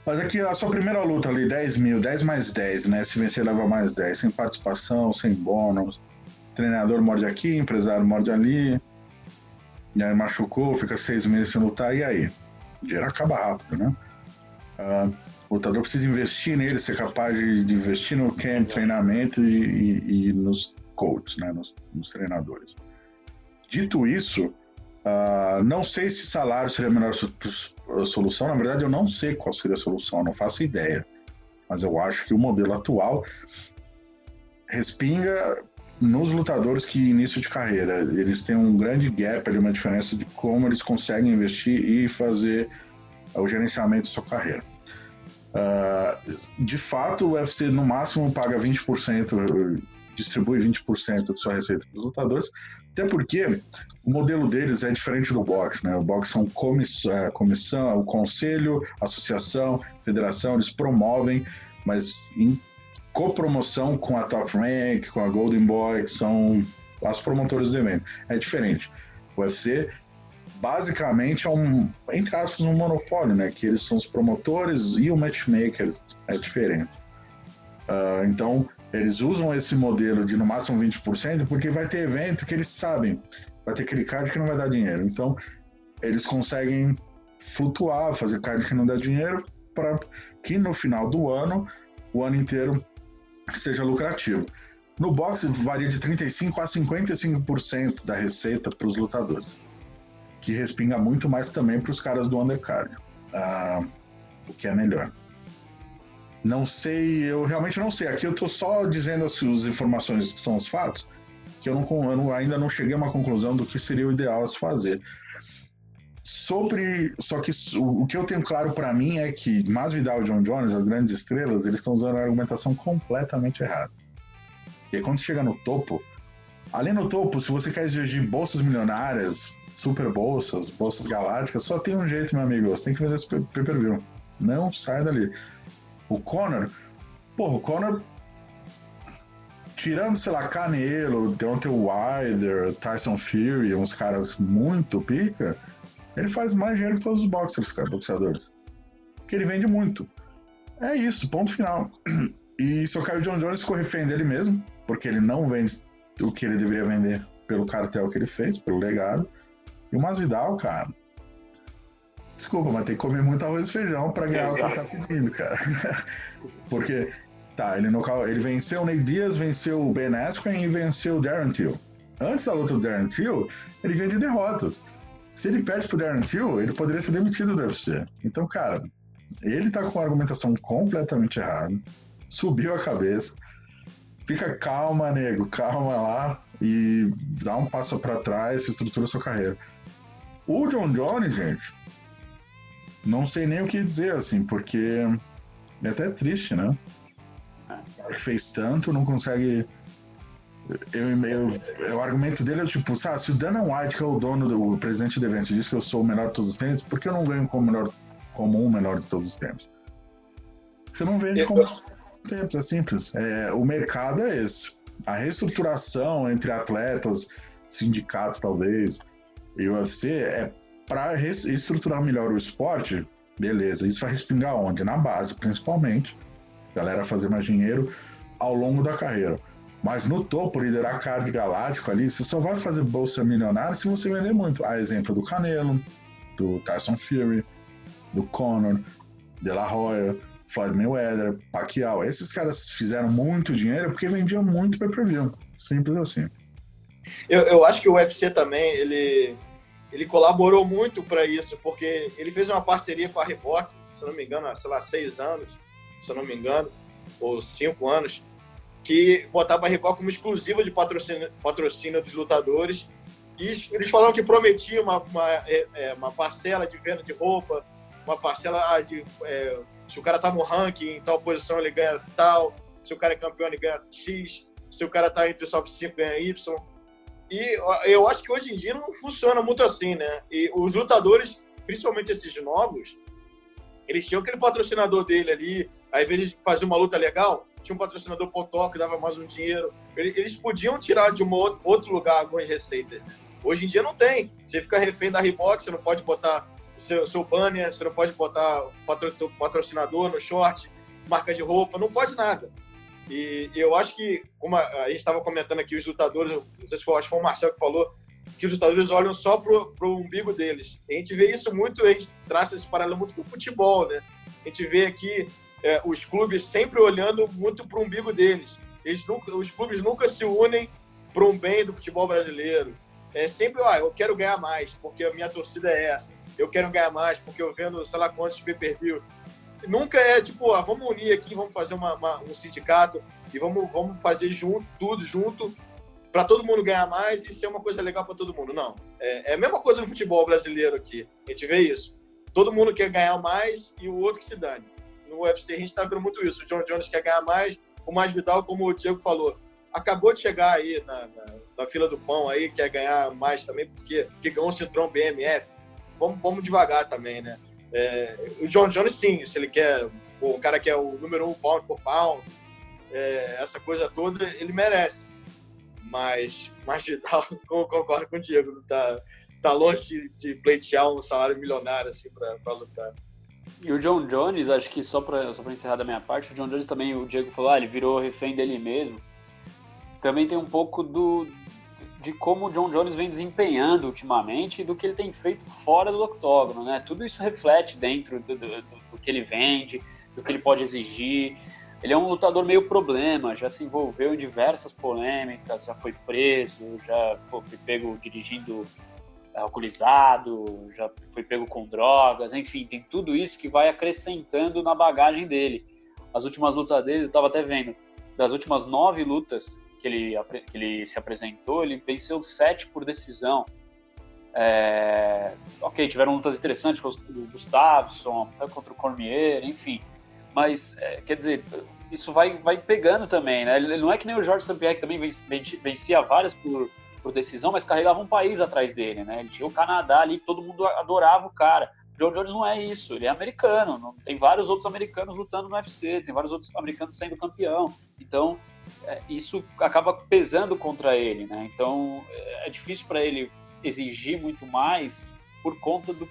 [0.06, 3.02] Mas aqui a sua primeira luta ali, 10 mil, 10 mais 10, né?
[3.02, 4.18] Se vencer, leva mais 10.
[4.18, 6.00] Sem participação, sem bônus.
[6.54, 8.80] Treinador morde aqui, empresário morde ali.
[9.94, 12.30] E aí machucou, fica seis meses sem lutar, e aí?
[12.82, 13.96] O dinheiro acaba rápido, né?
[14.78, 15.14] Uh,
[15.48, 20.28] o lutador precisa investir nele, ser capaz de, de investir no camp, treinamento e, e,
[20.28, 21.52] e nos coaches, né?
[21.52, 22.74] Nos, nos, treinadores.
[23.68, 27.12] Dito isso, uh, não sei se salário seria a melhor
[28.04, 28.48] solução.
[28.48, 31.06] Na verdade, eu não sei qual seria a solução, não faço ideia.
[31.68, 33.24] Mas eu acho que o modelo atual
[34.68, 35.62] respinga
[36.00, 38.00] nos lutadores que início de carreira.
[38.00, 42.68] Eles têm um grande gap, uma diferença de como eles conseguem investir e fazer
[43.40, 44.62] o gerenciamento da sua carreira.
[45.54, 49.82] Uh, de fato, o UFC no máximo paga 20%
[50.16, 52.50] distribui 20% da sua receita para os lutadores,
[52.92, 53.60] até porque
[54.04, 55.94] o modelo deles é diferente do boxe, né?
[55.94, 61.44] O boxe são comissão, é, comissão, o conselho, associação, federação, eles promovem,
[61.84, 62.60] mas em
[63.12, 66.64] copromoção com a Top Rank, com a Golden Boy, que são
[67.04, 68.04] as promotoras do evento.
[68.28, 68.90] É diferente.
[69.36, 69.90] O UFC
[70.56, 73.50] basicamente é um, entre aspas, um monopólio, né?
[73.50, 75.94] Que eles são os promotores e o matchmaker
[76.28, 76.90] é diferente.
[77.88, 82.54] Uh, então, eles usam esse modelo de no máximo 20% porque vai ter evento que
[82.54, 83.22] eles sabem,
[83.64, 85.02] vai ter aquele card que não vai dar dinheiro.
[85.02, 85.36] Então,
[86.02, 86.96] eles conseguem
[87.38, 89.44] flutuar, fazer card que não dá dinheiro
[89.74, 89.98] para
[90.42, 91.66] que no final do ano,
[92.12, 92.84] o ano inteiro,
[93.54, 94.46] seja lucrativo.
[94.98, 99.56] No boxe varia de 35% a 55% da receita para os lutadores,
[100.40, 102.94] que respinga muito mais também para os caras do undercard,
[103.34, 103.86] uh,
[104.48, 105.12] o que é melhor.
[106.44, 108.08] Não sei, eu realmente não sei.
[108.08, 111.08] Aqui eu estou só dizendo as, as, informações que são os fatos,
[111.60, 114.12] que eu, não, eu não, ainda não cheguei a uma conclusão do que seria o
[114.12, 115.00] ideal a se fazer.
[116.22, 120.24] Sobre, só que o, o que eu tenho claro para mim é que Masvidal e
[120.24, 123.90] John Jones, as grandes estrelas, eles estão usando a argumentação completamente errada.
[124.92, 126.00] E quando você chega no topo,
[126.72, 131.96] ali no topo, se você quer exigir bolsas milionárias, super bolsas, bolsas galácticas, só tem
[131.96, 134.02] um jeito, meu amigo, você tem que vender esse pay-per-view.
[134.40, 135.30] Não sai dali.
[136.08, 136.70] O Conor,
[137.36, 138.02] porra, o Conor,
[139.76, 145.56] tirando, sei lá, Canelo, Deontay Wilder, Tyson Fury, uns caras muito pica,
[146.16, 148.50] ele faz mais dinheiro que todos os boxers, cara, boxeadores.
[149.16, 150.08] Porque ele vende muito.
[150.80, 151.90] É isso, ponto final.
[152.58, 155.78] E se o Kyle John Jones ficou refém dele mesmo, porque ele não vende
[156.22, 159.28] o que ele deveria vender pelo cartel que ele fez, pelo legado.
[159.92, 160.88] E o Masvidal, cara,
[162.36, 164.66] Desculpa, mas tem que comer muito arroz e feijão pra ganhar Exato.
[164.66, 165.58] o que ele tá pedindo, cara.
[166.68, 167.10] Porque,
[167.56, 171.20] tá, ele, no, ele venceu o Ney Diaz, venceu o Ben Askren e venceu o
[171.20, 171.80] Darren Till.
[172.20, 173.48] Antes da luta do Darren Till,
[173.82, 174.82] ele vinha de derrotas.
[175.34, 178.06] Se ele perde pro Darren Till, ele poderia ser demitido do UFC.
[178.22, 178.82] Então, cara,
[179.42, 181.74] ele tá com a argumentação completamente errada.
[182.28, 183.34] Subiu a cabeça.
[184.26, 189.56] Fica calma, nego, calma lá e dá um passo para trás, estrutura sua carreira.
[190.46, 191.74] O John Jones, gente,
[193.04, 195.04] não sei nem o que dizer, assim, porque
[195.82, 196.76] é até triste, né?
[198.08, 198.14] É.
[198.14, 199.66] Fez tanto, não consegue.
[200.92, 204.18] Eu, eu, o argumento dele é tipo, sabe, se o Dana White, que é o
[204.18, 206.56] dono, do, o presidente do evento, diz que eu sou o melhor de todos os
[206.56, 207.92] tempos, por que eu não ganho como, melhor,
[208.34, 209.68] como um melhor de todos os tempos?
[210.92, 211.46] Você não vende eu...
[211.46, 211.64] como
[212.28, 213.12] tempos, é simples.
[213.14, 214.75] É, o mercado é esse.
[215.04, 217.28] A reestruturação entre atletas,
[217.68, 218.98] sindicatos talvez,
[219.58, 220.52] e UFC é
[220.88, 223.06] para estruturar melhor o esporte,
[223.38, 224.84] beleza, isso vai respingar onde?
[224.84, 226.16] Na base, principalmente.
[226.74, 227.92] Galera fazer mais dinheiro
[228.38, 229.38] ao longo da carreira.
[229.82, 234.08] Mas no topo, liderar card galáctico ali, você só vai fazer bolsa milionária se você
[234.08, 234.64] vender muito.
[234.64, 235.82] A exemplo do Canelo,
[236.36, 237.44] do Tyson Fury,
[238.12, 238.80] do Conor,
[239.40, 240.16] De La Hoya,
[240.46, 242.04] Floyd Mayweather, Pacquiao.
[242.04, 245.32] Esses caras fizeram muito dinheiro porque vendiam muito pay-per-view.
[245.56, 246.28] Simples assim.
[247.28, 249.36] Eu, eu acho que o UFC também, ele
[249.92, 254.12] ele colaborou muito para isso, porque ele fez uma parceria com a Reebok, se não
[254.12, 255.56] me engano, há, sei lá, seis anos,
[256.02, 256.70] se não me engano,
[257.20, 258.22] ou cinco anos,
[258.82, 262.88] que botava a Reebok como exclusiva de patrocínio, patrocínio dos lutadores.
[263.38, 267.64] E eles falaram que prometia uma, uma, é, é, uma parcela de venda de roupa,
[268.04, 269.04] uma parcela ah, de.
[269.24, 269.58] É,
[269.88, 272.54] se o cara tá no ranking, em tal posição, ele ganha tal.
[272.84, 274.46] Se o cara é campeão, ele ganha X.
[274.70, 276.56] Se o cara tá entre os top 5, ganha Y.
[277.30, 280.22] E eu acho que hoje em dia não funciona muito assim, né?
[280.30, 282.96] E os lutadores, principalmente esses novos,
[283.88, 287.78] eles tinham aquele patrocinador dele ali, aí, invés de fazer uma luta legal, tinha um
[287.78, 289.72] patrocinador potó que dava mais um dinheiro.
[289.96, 293.02] Eles podiam tirar de um outro lugar algumas receitas.
[293.02, 293.08] Né?
[293.42, 294.30] Hoje em dia não tem.
[294.46, 296.48] Você fica refém da Reebok, você não pode botar
[296.78, 298.64] seu, seu banner, você não pode botar
[299.38, 300.70] patrocinador no short,
[301.08, 302.50] marca de roupa, não pode nada.
[303.08, 306.84] E eu acho que, como a, gente estava comentando aqui, os lutadores, não sei se
[306.84, 307.94] foi, acho que foi o Marcelo que falou,
[308.38, 310.80] que os lutadores olham só pro, pro umbigo deles.
[310.90, 314.02] A gente vê isso muito, a gente traça esse paralelo muito com o futebol, né?
[314.44, 315.28] A gente vê aqui
[315.62, 318.58] é, os clubes sempre olhando muito pro umbigo deles.
[318.84, 320.68] Eles nunca, os clubes nunca se unem
[321.14, 322.76] para um bem do futebol brasileiro.
[323.14, 326.12] É sempre, ah, eu quero ganhar mais, porque a minha torcida é essa.
[326.38, 329.02] Eu quero ganhar mais, porque eu vendo, sei lá quantos pay-per-view
[329.66, 333.70] nunca é tipo, ah, vamos unir aqui, vamos fazer uma, uma, um sindicato e vamos,
[333.72, 335.54] vamos fazer junto, tudo junto,
[336.12, 338.52] para todo mundo ganhar mais e ser uma coisa legal para todo mundo.
[338.52, 338.74] Não.
[338.98, 341.06] É, é, a mesma coisa no futebol brasileiro aqui.
[341.26, 341.94] A gente vê isso.
[342.32, 344.64] Todo mundo quer ganhar mais e o outro que se dane.
[345.08, 346.42] No UFC a gente está vendo muito isso.
[346.42, 349.38] O John Jones quer ganhar mais, o Mais Vidal, como o Diego falou,
[349.72, 351.24] acabou de chegar aí na, na,
[351.58, 355.46] na fila do pão aí, quer ganhar mais também, porque, porque ganhou o cinturão BMF.
[355.98, 357.38] Vamos, vamos devagar também, né?
[357.72, 359.88] É, o John Jones, sim, se ele quer,
[360.20, 362.22] o cara que é o número um pound por pound,
[362.92, 365.08] é, essa coisa toda, ele merece.
[365.82, 369.00] Mas, mas Vidal, concordo com o Diego, tá,
[369.40, 372.94] tá longe de, de pleitear um salário milionário assim para lutar.
[373.62, 376.48] E o John Jones, acho que só para só encerrar da minha parte, o John
[376.48, 379.00] Jones também, o Diego falou, ah, ele virou refém dele mesmo.
[380.00, 381.26] Também tem um pouco do,
[382.06, 385.90] de como o John Jones vem desempenhando ultimamente e do que ele tem feito fora
[385.90, 386.78] do octógono, né?
[386.86, 389.82] Tudo isso reflete dentro do, do, do, que ele vende,
[390.14, 391.36] do que ele pode exigir.
[391.82, 396.78] Ele é um lutador meio problema, já se envolveu em diversas polêmicas, já foi preso,
[396.86, 398.64] já pô, foi pego dirigindo
[399.34, 400.44] alcoolizado,
[400.76, 405.66] já foi pego com drogas, enfim, tem tudo isso que vai acrescentando na bagagem dele.
[406.14, 407.74] As últimas lutas dele, eu estava até vendo,
[408.16, 413.46] das últimas nove lutas que ele, que ele se apresentou, ele venceu sete por decisão.
[414.34, 415.32] É,
[415.62, 419.80] ok, tiveram lutas interessantes com o Gustafsson, contra o Cormier, enfim.
[420.34, 421.44] Mas, é, quer dizer,
[421.90, 423.56] isso vai, vai pegando também, né?
[423.56, 426.68] Ele não é que nem o Jorge St-Pierre, que também vencia várias por,
[427.02, 429.20] por decisão, mas carregava um país atrás dele, né?
[429.20, 431.70] Ele tinha o Canadá ali, todo mundo adorava o cara.
[431.98, 433.78] Joe Jones não é isso, ele é americano.
[433.78, 437.72] Não, tem vários outros americanos lutando no UFC, tem vários outros americanos sendo campeão.
[437.98, 438.38] Então,
[439.08, 441.50] isso acaba pesando contra ele, né?
[441.52, 442.04] Então
[442.44, 443.30] é difícil para ele
[443.62, 445.10] exigir muito mais
[445.42, 446.08] por conta do,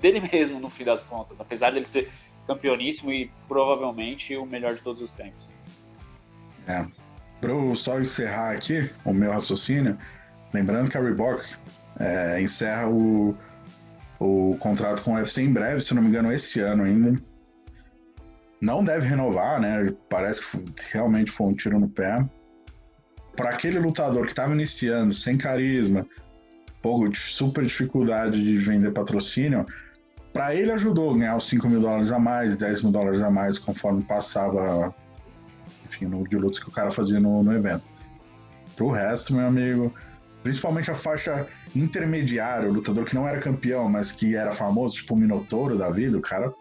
[0.00, 2.10] dele mesmo, no fim das contas, apesar dele ser
[2.46, 5.48] campeoníssimo e provavelmente o melhor de todos os tempos.
[6.66, 6.86] É.
[7.40, 9.98] Para eu só encerrar aqui o meu raciocínio,
[10.52, 11.44] lembrando que a Reebok
[11.98, 13.36] é, encerra o,
[14.18, 17.20] o contrato com o UFC em breve, se não me engano, esse ano ainda
[18.60, 19.94] não deve renovar, né?
[20.08, 22.24] Parece que realmente foi um tiro no pé.
[23.36, 26.06] Para aquele lutador que estava iniciando, sem carisma,
[26.80, 29.66] pouco super dificuldade de vender patrocínio,
[30.32, 33.30] para ele ajudou a ganhar os 5 mil dólares a mais, 10 mil dólares a
[33.30, 34.94] mais, conforme passava,
[35.86, 37.90] enfim, no de lutas que o cara fazia no, no evento.
[38.76, 39.94] Pro resto, meu amigo,
[40.42, 45.14] principalmente a faixa intermediária, o lutador que não era campeão, mas que era famoso, tipo
[45.14, 46.52] o Minotouro da vida, o cara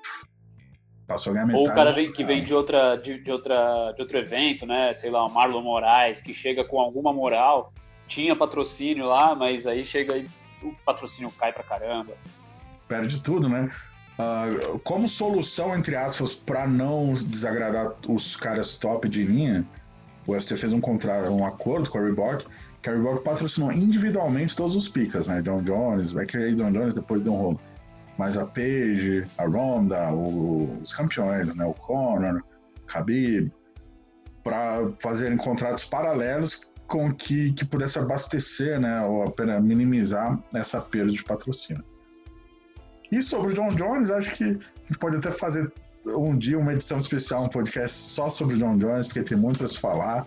[1.07, 1.67] Passou a ganhar metade.
[1.67, 4.93] Ou o cara vem, que vem de, outra, de, de, outra, de outro evento, né?
[4.93, 7.71] Sei lá, o Marlon Moraes, que chega com alguma moral,
[8.07, 10.27] tinha patrocínio lá, mas aí chega e
[10.63, 12.13] o patrocínio cai pra caramba.
[12.87, 13.69] Perde tudo, né?
[14.17, 19.65] Uh, como solução, entre aspas, para não desagradar os caras top de linha,
[20.25, 22.45] o UFC fez um contrato, um acordo com a Reebok,
[22.81, 25.41] que a Reebok patrocinou individualmente todos os picas, né?
[25.41, 27.61] John Jones, vai que John Jones depois deu um rolo
[28.18, 32.43] mas a Paige, a Ronda, os campeões, né, o Conor,
[32.84, 33.51] o Khabib,
[34.43, 41.11] para fazerem contratos paralelos com que, que pudesse abastecer, né, ou apenas minimizar essa perda
[41.11, 41.84] de patrocínio.
[43.11, 44.47] E sobre o John Jones, acho que a
[44.88, 45.72] gente pode até fazer
[46.07, 49.63] um dia uma edição especial, um podcast só sobre o John Jones, porque tem muito
[49.63, 50.26] a se falar.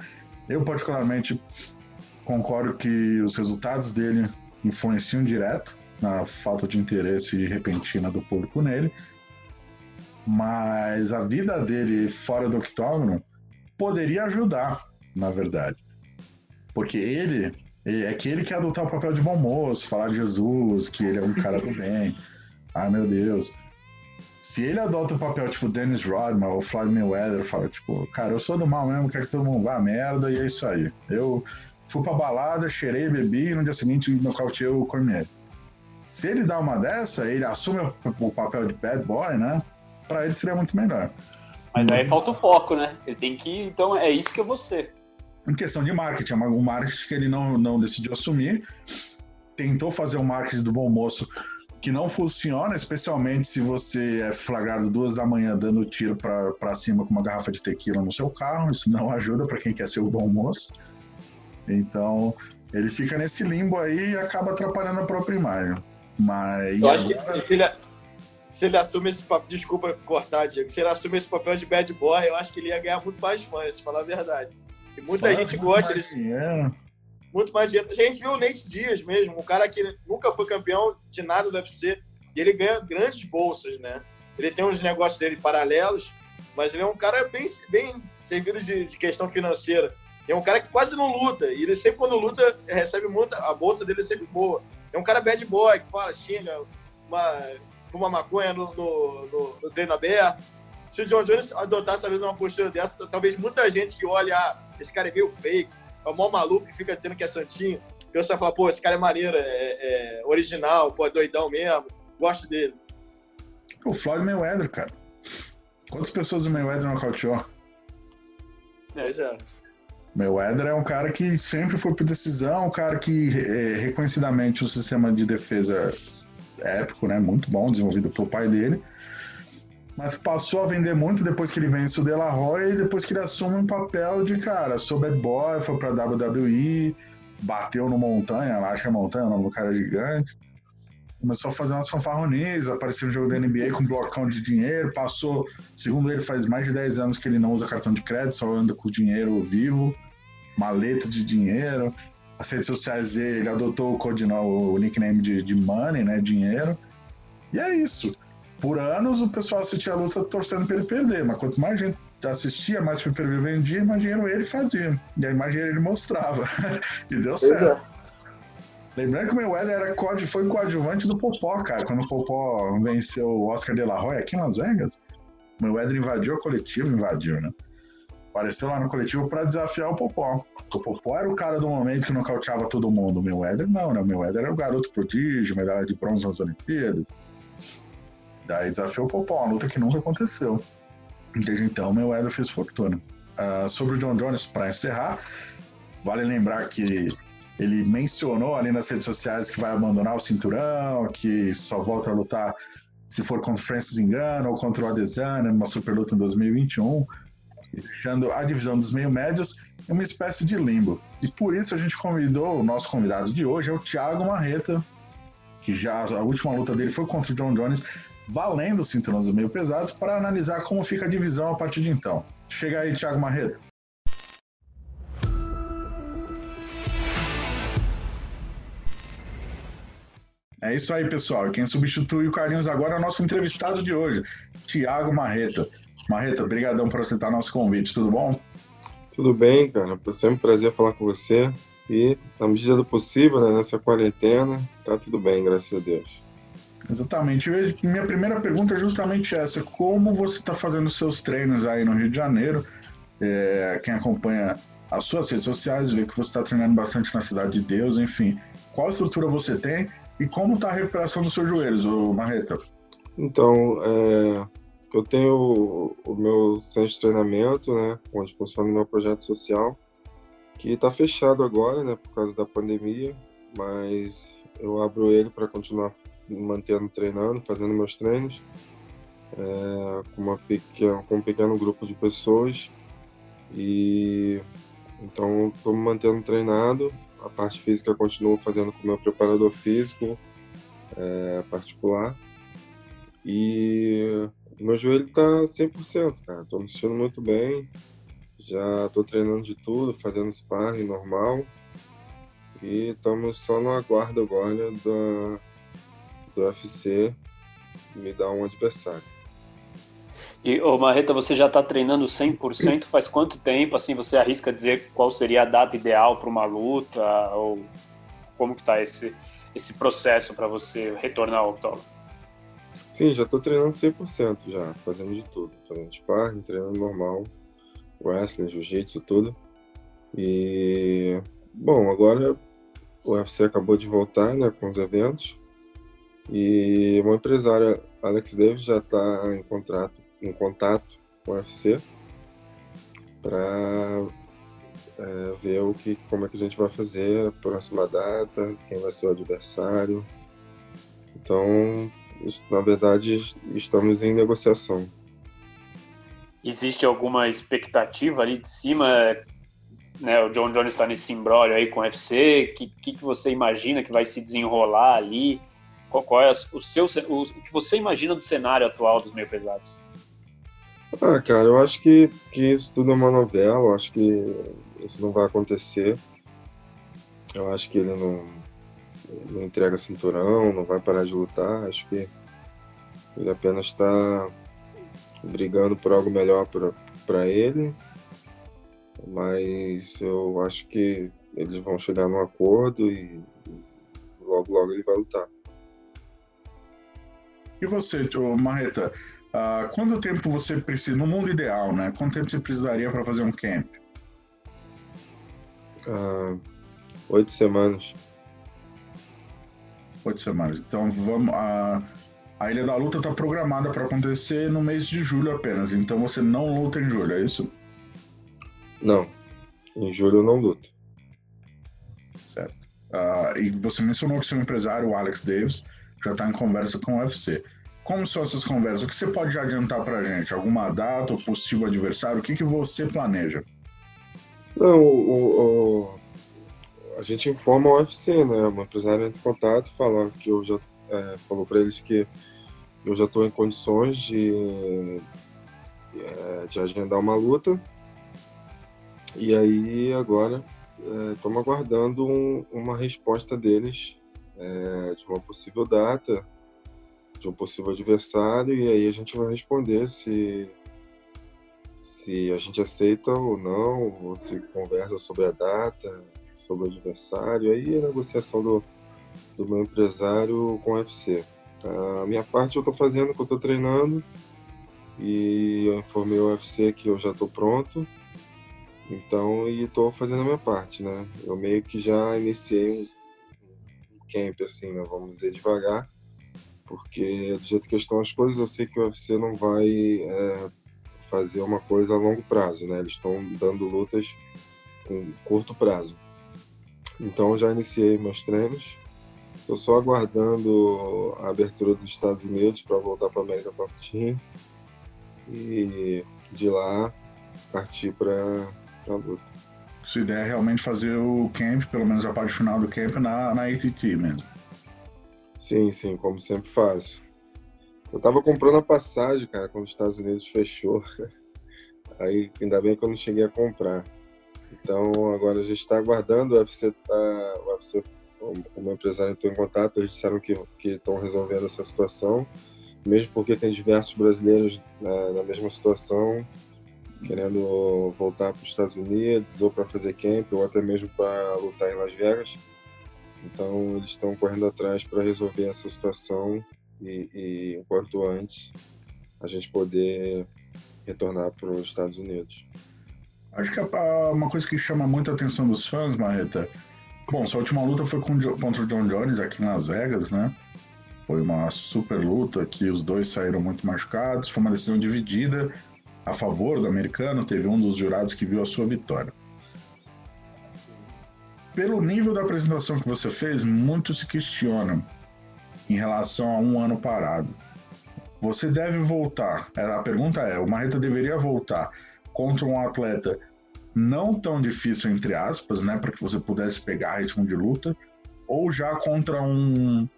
[0.49, 1.41] Eu, particularmente,
[2.25, 4.29] concordo que os resultados dele
[4.65, 8.93] influenciam direto na falta de interesse repentina do público nele.
[10.27, 13.23] Mas a vida dele fora do octógono
[13.77, 14.87] poderia ajudar,
[15.17, 15.77] na verdade.
[16.75, 20.89] Porque ele, é que ele quer adotar o papel de bom moço, falar de Jesus,
[20.89, 22.17] que ele é um cara do bem.
[22.75, 23.51] Ai meu Deus.
[24.43, 28.39] Se ele adota o papel tipo Dennis Rodman ou Floyd Mayweather, fala tipo, cara, eu
[28.39, 30.93] sou do mal mesmo, quero que todo mundo vá a merda e é isso aí.
[31.09, 31.43] Eu
[31.89, 35.27] fui pra balada, cheirei, bebi e no dia seguinte nocauteei o Cormier.
[36.09, 37.81] Se ele dá uma dessa, ele assume
[38.19, 39.63] o papel de bad boy, né?
[40.09, 41.11] Para ele seria muito melhor.
[41.75, 42.97] Mas aí falta o foco, né?
[43.07, 43.65] Ele tem que.
[43.65, 44.95] Então é isso que eu vou ser.
[45.47, 48.67] Em questão de marketing, é um marketing que ele não, não decidiu assumir.
[49.55, 51.29] tentou fazer o marketing do bom moço
[51.81, 57.05] que não funciona, especialmente se você é flagrado duas da manhã dando tiro para cima
[57.05, 58.71] com uma garrafa de tequila no seu carro.
[58.71, 60.73] Isso não ajuda para quem quer ser o bom moço.
[61.69, 62.35] Então,
[62.73, 65.83] ele fica nesse limbo aí e acaba atrapalhando a própria imagem.
[66.19, 66.81] Mas.
[66.81, 67.33] Eu acho agora...
[67.41, 67.71] que se ele,
[68.51, 69.49] se ele assume esse papel.
[69.49, 70.71] Desculpa cortar, Diego.
[70.71, 73.21] Se ele assume esse papel de bad boy, eu acho que ele ia ganhar muito
[73.21, 74.57] mais fãs, pra falar a verdade.
[74.97, 76.17] E muita Faz gente gosta desse.
[77.33, 77.91] Muito mais dinheiro.
[77.91, 81.51] A gente viu o Nate Dias mesmo, um cara que nunca foi campeão de nada
[81.51, 82.01] do UFC.
[82.35, 84.03] E ele ganha grandes bolsas, né?
[84.39, 86.13] Ele tem uns negócios dele paralelos,
[86.57, 89.95] mas ele é um cara bem, bem servido de, de questão financeira.
[90.29, 91.47] É um cara que quase não luta.
[91.47, 93.37] E ele sempre, quando luta, recebe muita.
[93.39, 94.63] A bolsa dele é sempre boa.
[94.93, 96.63] É um cara bad boy, que fala, xinga,
[97.07, 97.41] uma,
[97.93, 100.43] uma maconha no, no, no, no treino aberto.
[100.91, 104.59] Se o John Jones adotasse a mesma postura dessa, talvez muita gente que olha, ah,
[104.81, 105.71] esse cara é meio fake,
[106.05, 107.83] é o maior maluco que fica dizendo que é santinho.
[108.13, 111.49] E você vai falar, pô, esse cara é maneiro, é, é original, pô, é doidão
[111.51, 111.87] mesmo,
[112.19, 112.75] gosto dele.
[113.85, 114.91] O Floyd Mayweather, cara.
[115.91, 117.45] Quantas pessoas o Mayweather nocauteou?
[118.93, 119.37] Pois é.
[120.19, 124.69] Mayweather é um cara que sempre foi por decisão, um cara que é, reconhecidamente o
[124.69, 125.95] sistema de defesa
[126.59, 127.21] é épico, né?
[127.21, 128.83] Muito bom, desenvolvido pelo pai dele.
[129.97, 133.05] Mas passou a vender muito depois que ele vence o De La Hoya e depois
[133.05, 136.97] que ele assume um papel de cara, sou bad boy, foi pra WWE,
[137.43, 140.37] bateu no Montanha, acho que é Montanha, o nome do cara é gigante.
[141.21, 144.93] Começou a fazer umas fanfarronias, apareceu no jogo da NBA com um blocão de dinheiro,
[144.93, 145.45] passou,
[145.77, 148.53] segundo ele, faz mais de 10 anos que ele não usa cartão de crédito, só
[148.53, 149.95] anda com dinheiro vivo
[150.59, 151.95] maleta de dinheiro.
[152.39, 156.21] As redes sociais dele, ele adotou o codinome, o nickname de, de Money, né?
[156.21, 156.77] Dinheiro.
[157.53, 158.15] E é isso.
[158.61, 161.97] Por anos o pessoal assistia a luta torcendo para ele perder, mas quanto mais gente
[162.25, 165.01] assistia, mais pay vendia, mais dinheiro ele fazia.
[165.17, 166.45] E mais dinheiro ele mostrava.
[167.11, 167.81] e deu certo.
[167.95, 167.99] É.
[168.97, 171.85] Lembrando que o Mayweather era, foi coadjuvante do Popó, cara.
[171.85, 175.01] Quando o Popó venceu o Oscar de la Hoya aqui em Las Vegas,
[175.61, 177.51] o Mayweather invadiu a coletiva, invadiu, né?
[178.31, 180.43] Apareceu lá no coletivo para desafiar o Popó.
[180.73, 183.21] O Popó era o cara do momento que nocauteava todo mundo.
[183.21, 184.01] O Mayweather não, né?
[184.01, 187.07] O Mayweather era o garoto prodígio, medalha de bronze nas Olimpíadas.
[188.47, 190.63] Daí desafiou o Popó, uma luta que nunca aconteceu.
[191.35, 193.01] Desde então, o Mayweather fez fortuna.
[193.39, 195.19] Uh, sobre o John Jones, para encerrar,
[196.03, 197.09] vale lembrar que
[197.59, 202.15] ele mencionou ali nas redes sociais que vai abandonar o cinturão, que só volta a
[202.15, 202.55] lutar
[203.07, 207.07] se for contra o Francis Engano ou contra o Adesanya numa super luta em 2021
[207.81, 209.57] deixando a divisão dos meio-médios
[209.89, 211.01] em uma espécie de limbo.
[211.23, 214.85] E por isso a gente convidou o nosso convidado de hoje, é o Thiago Marreta,
[215.61, 217.83] que já a última luta dele foi contra o John Jones,
[218.29, 221.91] valendo os cinturões dos meio pesados, para analisar como fica a divisão a partir de
[221.91, 222.25] então.
[222.49, 223.61] Chega aí, Thiago Marreta.
[230.61, 231.51] É isso aí, pessoal.
[231.51, 234.23] Quem substitui o Carlinhos agora é o nosso entrevistado de hoje,
[234.67, 235.69] Thiago Marreta.
[236.09, 238.39] Marreta, obrigadão por aceitar nosso convite, tudo bom?
[239.15, 239.99] Tudo bem, cara.
[240.07, 241.53] É sempre um prazer falar com você.
[241.91, 246.23] E, na medida do possível, né, nessa quarentena, tá tudo bem, graças a Deus.
[246.89, 247.51] Exatamente.
[247.83, 252.11] Minha primeira pergunta é justamente essa: como você está fazendo seus treinos aí no Rio
[252.11, 252.65] de Janeiro?
[253.21, 254.57] É, quem acompanha
[254.91, 258.39] as suas redes sociais vê que você está treinando bastante na Cidade de Deus, enfim.
[258.75, 259.89] Qual estrutura você tem
[260.21, 261.85] e como está a recuperação dos seus joelhos,
[262.15, 262.59] Marreta?
[263.17, 264.47] Então, é,
[264.97, 269.79] eu tenho o, o meu centro de treinamento, né, onde funciona o meu projeto social,
[270.59, 273.17] que está fechado agora, né, por causa da pandemia,
[273.57, 275.95] mas eu abro ele para continuar
[276.29, 278.43] mantendo treinando, fazendo meus treinos,
[279.33, 282.71] é, com, uma pequena, com um pequeno grupo de pessoas.
[283.55, 284.43] E
[285.03, 286.93] então estou me mantendo treinado.
[287.23, 290.19] A parte física continuo fazendo com o meu preparador físico
[290.97, 292.17] é, particular.
[293.25, 294.29] E
[294.61, 296.45] meu joelho tá 100%, cara.
[296.45, 297.69] Tô me sentindo muito bem.
[298.39, 301.45] Já tô treinando de tudo, fazendo sparring normal.
[302.63, 305.39] E estamos só no aguardo agora do,
[306.35, 307.15] do UFC
[307.95, 309.03] me dar um adversário.
[310.43, 313.77] E, ô Marreta, você já está treinando 100% faz quanto tempo?
[313.77, 317.03] Assim, você arrisca dizer qual seria a data ideal para uma luta?
[317.35, 317.65] Ou
[318.37, 319.15] como que tá esse,
[319.55, 321.98] esse processo para você retornar ao octógono?
[322.91, 325.53] Sim, já tô treinando 100% já, fazendo de tudo.
[325.69, 327.25] Fazendo sparring, treinando normal,
[328.01, 329.37] wrestling, jiu-jitsu, tudo.
[330.17, 331.21] E,
[331.53, 332.37] bom, agora
[333.05, 335.39] o UFC acabou de voltar, né, com os eventos.
[336.31, 341.79] E uma empresária, Alex Davis, já está em contrato, em contato com o UFC
[343.23, 344.07] para
[344.99, 348.79] é, ver o que, como é que a gente vai fazer a próxima data, quem
[348.79, 350.05] vai ser o adversário.
[351.17, 351.91] Então,
[352.51, 353.15] na verdade,
[353.55, 354.89] estamos em negociação.
[356.45, 359.17] Existe alguma expectativa ali de cima?
[360.01, 362.53] Né, o John Jones está nesse imbróglio aí com o UFC.
[362.53, 365.41] O que, que, que, você imagina que vai se desenrolar ali?
[365.91, 369.29] Qual, qual é o seu o, o que você imagina do cenário atual dos meio
[369.29, 369.69] pesados?
[371.01, 373.59] Ah, cara, eu acho que, que isso tudo é uma novela.
[373.59, 374.35] Eu acho que
[374.81, 375.99] isso não vai acontecer.
[377.35, 378.25] Eu acho que ele não,
[379.31, 381.65] não entrega cinturão, não vai parar de lutar.
[381.67, 382.09] Acho que
[383.17, 384.31] ele apenas está
[385.23, 386.47] brigando por algo melhor
[387.07, 387.75] para ele.
[389.07, 393.23] Mas eu acho que eles vão chegar num acordo e
[394.21, 395.27] logo, logo ele vai lutar.
[397.61, 398.93] E você, Marreta,
[399.29, 401.93] uh, quanto tempo você precisa, no mundo ideal, né?
[401.97, 403.67] Quanto tempo você precisaria para fazer um camp?
[405.87, 406.41] Uh,
[407.09, 407.95] oito semanas.
[410.09, 410.65] Oito semanas.
[410.67, 411.35] Então vamos.
[411.35, 411.85] Uh,
[412.41, 415.75] a Ilha da Luta está programada para acontecer no mês de julho apenas.
[415.75, 417.53] Então você não luta em julho, é isso?
[418.81, 419.07] Não.
[419.77, 420.71] Em julho eu não luto.
[422.27, 422.55] Certo.
[422.91, 425.63] Uh, e você mencionou que seu empresário, o Alex Davis,
[426.03, 427.45] já está em conversa com o UFC.
[427.85, 428.85] Como são essas conversas?
[428.85, 430.33] O que você pode adiantar para a gente?
[430.33, 432.21] Alguma data, ou possível adversário?
[432.21, 433.45] O que, que você planeja?
[434.57, 436.01] Não, o, o,
[436.99, 438.49] a gente informa o UFC, né?
[438.49, 440.59] O empresário entra em contato, fala que eu já
[440.91, 442.05] é, falou para eles que
[442.85, 445.01] eu já estou em condições de,
[445.95, 447.61] é, de agendar uma luta.
[449.17, 450.45] E aí agora
[451.15, 453.97] estamos é, aguardando um, uma resposta deles
[454.37, 456.27] é, de uma possível data,
[457.21, 460.51] de um possível adversário, e aí a gente vai responder se,
[461.77, 466.05] se a gente aceita ou não, ou se conversa sobre a data,
[466.39, 468.65] sobre o adversário, aí a negociação do,
[469.37, 471.25] do meu empresário com o UFC.
[472.03, 474.03] A minha parte eu estou fazendo, que eu estou treinando,
[474.99, 477.87] e eu informei o UFC que eu já estou pronto,
[478.91, 481.07] então, e estou fazendo a minha parte, né?
[481.25, 482.89] Eu meio que já iniciei um,
[484.11, 484.83] camp, assim, né?
[484.89, 485.91] vamos dizer, devagar,
[486.65, 490.51] porque do jeito que estão as coisas, eu sei que o UFC não vai é,
[491.11, 492.79] fazer uma coisa a longo prazo, né?
[492.79, 494.17] Eles estão dando lutas
[494.87, 495.95] com curto prazo.
[497.01, 498.77] Então, já iniciei meus treinos,
[499.49, 504.21] Estou só aguardando a abertura dos Estados Unidos para voltar para a América Top Team
[505.27, 506.93] e de lá
[507.51, 508.53] partir para
[508.87, 509.23] a luta.
[509.83, 513.35] Sua ideia é realmente fazer o camp, pelo menos a parte final do camp, na,
[513.35, 514.27] na ATT mesmo.
[515.41, 517.03] Sim, sim, como sempre faço.
[517.91, 520.85] Eu tava comprando a passagem, cara, quando os Estados Unidos fechou.
[521.99, 523.83] Aí, ainda bem que eu não cheguei a comprar.
[524.53, 527.83] Então, agora a gente está aguardando, o UFC, tá, o UFC
[528.21, 530.35] o meu empresário entrou em contato, eles disseram que
[530.65, 532.27] estão resolvendo essa situação,
[532.85, 536.27] mesmo porque tem diversos brasileiros na, na mesma situação,
[537.05, 541.71] querendo voltar para os Estados Unidos, ou para fazer camp, ou até mesmo para lutar
[541.71, 542.37] em Las Vegas.
[543.25, 546.45] Então, eles estão correndo atrás para resolver essa situação
[546.81, 548.53] e, e, enquanto antes,
[549.21, 550.27] a gente poder
[550.87, 552.45] retornar para os Estados Unidos.
[553.33, 556.49] Acho que uma coisa que chama muita atenção dos fãs, Marreta,
[557.11, 560.35] Bom, sua última luta foi contra o John Jones aqui em Las Vegas, né?
[561.07, 564.29] Foi uma super luta que os dois saíram muito machucados.
[564.29, 565.51] Foi uma decisão dividida
[566.05, 567.25] a favor do americano.
[567.25, 569.11] Teve um dos jurados que viu a sua vitória.
[571.55, 574.85] Pelo nível da apresentação que você fez, muitos se questionam
[575.71, 577.35] em relação a um ano parado.
[578.21, 579.49] Você deve voltar.
[579.57, 581.71] A pergunta é: o Marreta deveria voltar
[582.19, 583.17] contra um atleta
[583.73, 587.77] não tão difícil, entre aspas, né, para que você pudesse pegar ritmo de luta,
[588.27, 589.89] ou já contra um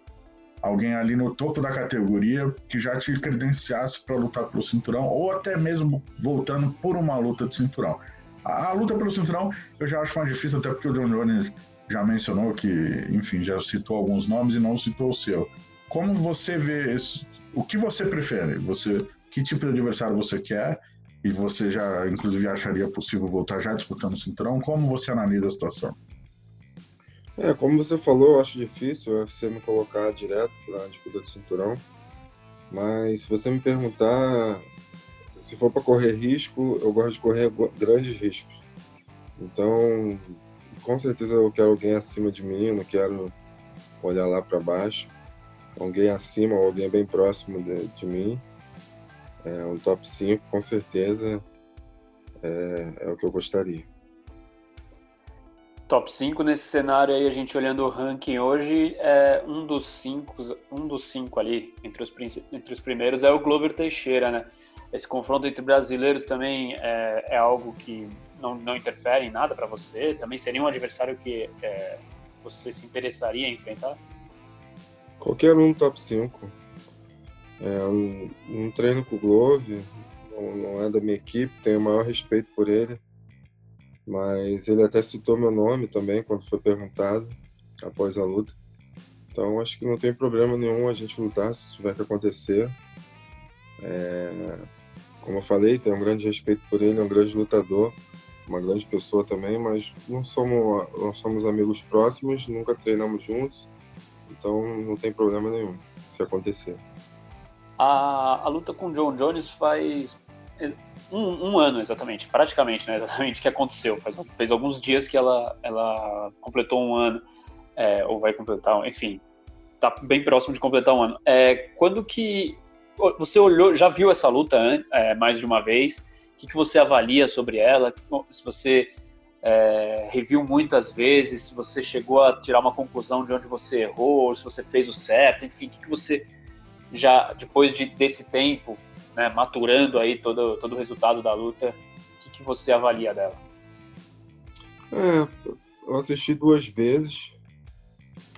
[0.61, 5.33] alguém ali no topo da categoria que já te credenciasse para lutar pelo cinturão, ou
[5.33, 7.99] até mesmo voltando por uma luta de cinturão.
[8.45, 11.55] A, a, luta pelo cinturão eu já acho mais difícil, até porque o John Jones
[11.89, 12.69] já mencionou que,
[13.09, 15.49] enfim, já citou alguns nomes e não citou o seu.
[15.89, 18.59] Como você vê esse, o que você prefere?
[18.59, 20.79] Você que tipo de adversário você quer
[21.23, 24.61] e você já, inclusive, acharia possível voltar já disputando o cinturão?
[24.61, 25.95] Como você analisa a situação?
[27.37, 31.29] É, como você falou, eu acho difícil você me colocar direto para a disputa de
[31.29, 31.77] cinturão.
[32.71, 34.61] Mas se você me perguntar,
[35.41, 38.55] se for para correr risco, eu gosto de correr grandes riscos.
[39.41, 40.19] Então,
[40.83, 43.33] com certeza eu quero alguém acima de mim, não quero
[44.03, 45.09] olhar lá para baixo.
[45.79, 48.41] Alguém acima alguém bem próximo de, de mim.
[49.45, 51.43] É, um top 5, com certeza,
[52.43, 53.85] é, é, o que eu gostaria.
[55.89, 60.57] Top 5 nesse cenário aí, a gente olhando o ranking hoje, é um dos cinco,
[60.71, 62.13] um dos cinco ali, entre os,
[62.53, 64.47] entre os primeiros, é o Glover Teixeira, né?
[64.93, 68.09] Esse confronto entre brasileiros também é, é algo que
[68.41, 70.15] não, não interfere em nada para você?
[70.15, 71.99] Também seria um adversário que é,
[72.43, 73.97] você se interessaria em enfrentar?
[75.19, 76.60] Qualquer um top 5.
[77.61, 79.81] É, um, um treino com o Glove,
[80.31, 82.99] não, não é da minha equipe, tenho o maior respeito por ele
[84.11, 87.29] mas ele até citou meu nome também quando foi perguntado
[87.81, 88.53] após a luta.
[89.31, 92.69] Então acho que não tem problema nenhum a gente lutar se tiver que acontecer.
[93.83, 94.59] É,
[95.21, 97.93] como eu falei, tenho um grande respeito por ele, é um grande lutador,
[98.49, 103.69] uma grande pessoa também, mas não somos, não somos amigos próximos, nunca treinamos juntos,
[104.29, 105.79] então não tem problema nenhum
[106.11, 106.77] se acontecer.
[107.83, 110.21] A, a luta com o John Jones faz
[111.11, 112.97] um, um, ano exatamente, praticamente, né?
[112.97, 113.97] Exatamente que aconteceu.
[113.97, 117.23] Faz, fez alguns dias que ela, ela completou um ano,
[117.75, 119.19] é, ou vai completar, enfim,
[119.81, 121.19] tá bem próximo de completar um ano.
[121.25, 122.55] É, quando que
[123.19, 124.59] você olhou, já viu essa luta
[124.93, 126.01] é, mais de uma vez?
[126.35, 127.95] O que, que você avalia sobre ela?
[128.29, 128.91] Se você
[129.41, 134.35] é, reviu muitas vezes, se você chegou a tirar uma conclusão de onde você errou,
[134.35, 136.27] se você fez o certo, enfim, o que, que você
[136.93, 138.79] já depois de, desse tempo
[139.15, 143.37] né, maturando aí todo, todo o resultado da luta, o que, que você avalia dela?
[144.93, 145.51] É,
[145.87, 147.33] eu assisti duas vezes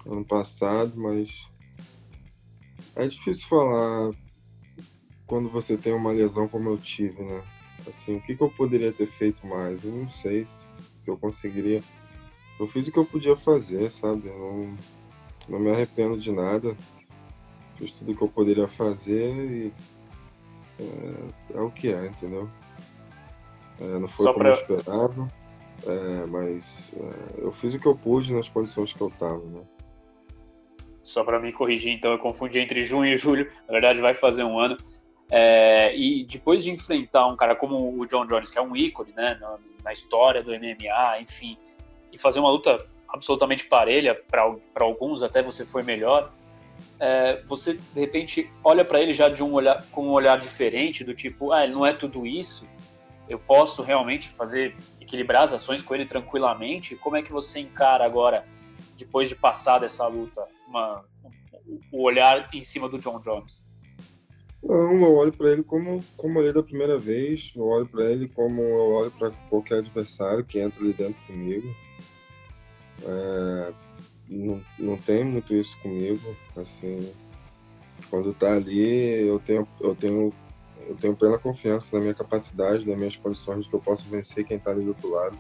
[0.07, 1.51] ano passado, mas
[2.95, 4.13] é difícil falar
[5.27, 7.43] quando você tem uma lesão como eu tive, né?
[7.89, 9.85] Assim, o que, que eu poderia ter feito mais?
[9.85, 11.81] Eu não sei se, se eu conseguiria.
[12.61, 14.29] Eu fiz o que eu podia fazer, sabe?
[14.29, 14.79] Eu não,
[15.49, 16.77] não me arrependo de nada.
[17.83, 19.72] Fiz tudo o que eu poderia fazer e
[20.78, 22.49] é, é o que é, entendeu?
[23.80, 24.51] É, não foi Só como pra...
[24.51, 25.28] eu esperava,
[25.85, 29.62] é, mas é, eu fiz o que eu pude nas condições que eu estava, né?
[31.03, 34.45] Só para me corrigir, então, eu confundi entre junho e julho, na verdade vai fazer
[34.45, 34.76] um ano.
[35.28, 39.12] É, e depois de enfrentar um cara como o John Jones, que é um ícone
[39.12, 41.59] né, na, na história do MMA, enfim,
[42.12, 42.78] e fazer uma luta
[43.09, 46.33] absolutamente parelha, para alguns até você foi melhor,
[46.99, 51.03] é, você de repente olha para ele já de um olhar com um olhar diferente
[51.03, 52.66] do tipo, ah, ele não é tudo isso.
[53.28, 56.97] Eu posso realmente fazer equilibrar as ações com ele tranquilamente.
[56.97, 58.45] Como é que você encara agora,
[58.97, 61.05] depois de passar dessa luta, uma,
[61.91, 63.64] o olhar em cima do John Jones?
[64.62, 67.53] Não, eu olho para ele como como olhei da primeira vez.
[67.57, 71.74] Eu olho para ele como eu olho para qualquer adversário que entra ali dentro comigo.
[73.05, 73.72] É,
[74.29, 77.12] não, não tem muito isso comigo, assim,
[78.09, 80.33] quando tá ali, eu tenho, eu tenho,
[80.89, 84.45] eu tenho plena confiança na minha capacidade, nas minhas condições de que eu posso vencer
[84.45, 85.39] quem tá ali do outro lado.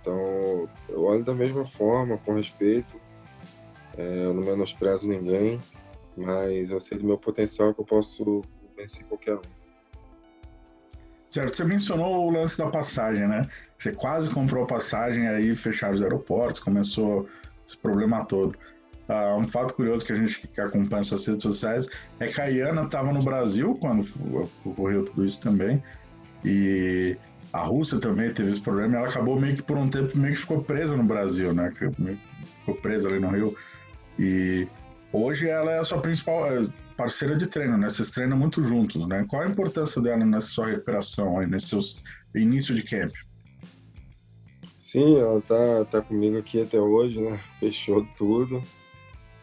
[0.00, 3.00] Então, eu olho da mesma forma, com respeito,
[3.96, 5.60] é, eu não menosprezo ninguém,
[6.16, 8.42] mas eu sei do meu potencial que eu posso
[8.76, 9.42] vencer qualquer um.
[11.26, 13.42] Certo, você mencionou o lance da passagem, né?
[13.76, 17.28] Você quase comprou a passagem, aí fecharam os aeroportos, começou
[17.66, 18.56] esse problema todo.
[19.08, 21.88] Uh, um fato curioso que a gente que acompanha essas redes sociais
[22.18, 24.04] é que a Iana estava no Brasil quando
[24.64, 25.82] ocorreu tudo isso também.
[26.44, 27.16] E
[27.52, 30.40] a Rússia também teve esse problema ela acabou meio que por um tempo meio que
[30.40, 31.72] ficou presa no Brasil, né?
[31.72, 33.56] Ficou presa ali no Rio.
[34.18, 34.66] E
[35.12, 36.62] hoje ela é a sua principal é,
[36.96, 37.88] parceira de treino, né?
[37.88, 39.24] Vocês treinam muito juntos, né?
[39.28, 41.80] Qual a importância dela nessa sua recuperação aí, nesse seu
[42.34, 43.12] início de camp?
[44.86, 47.42] Sim, ela tá, tá comigo aqui até hoje, né?
[47.58, 48.62] Fechou tudo.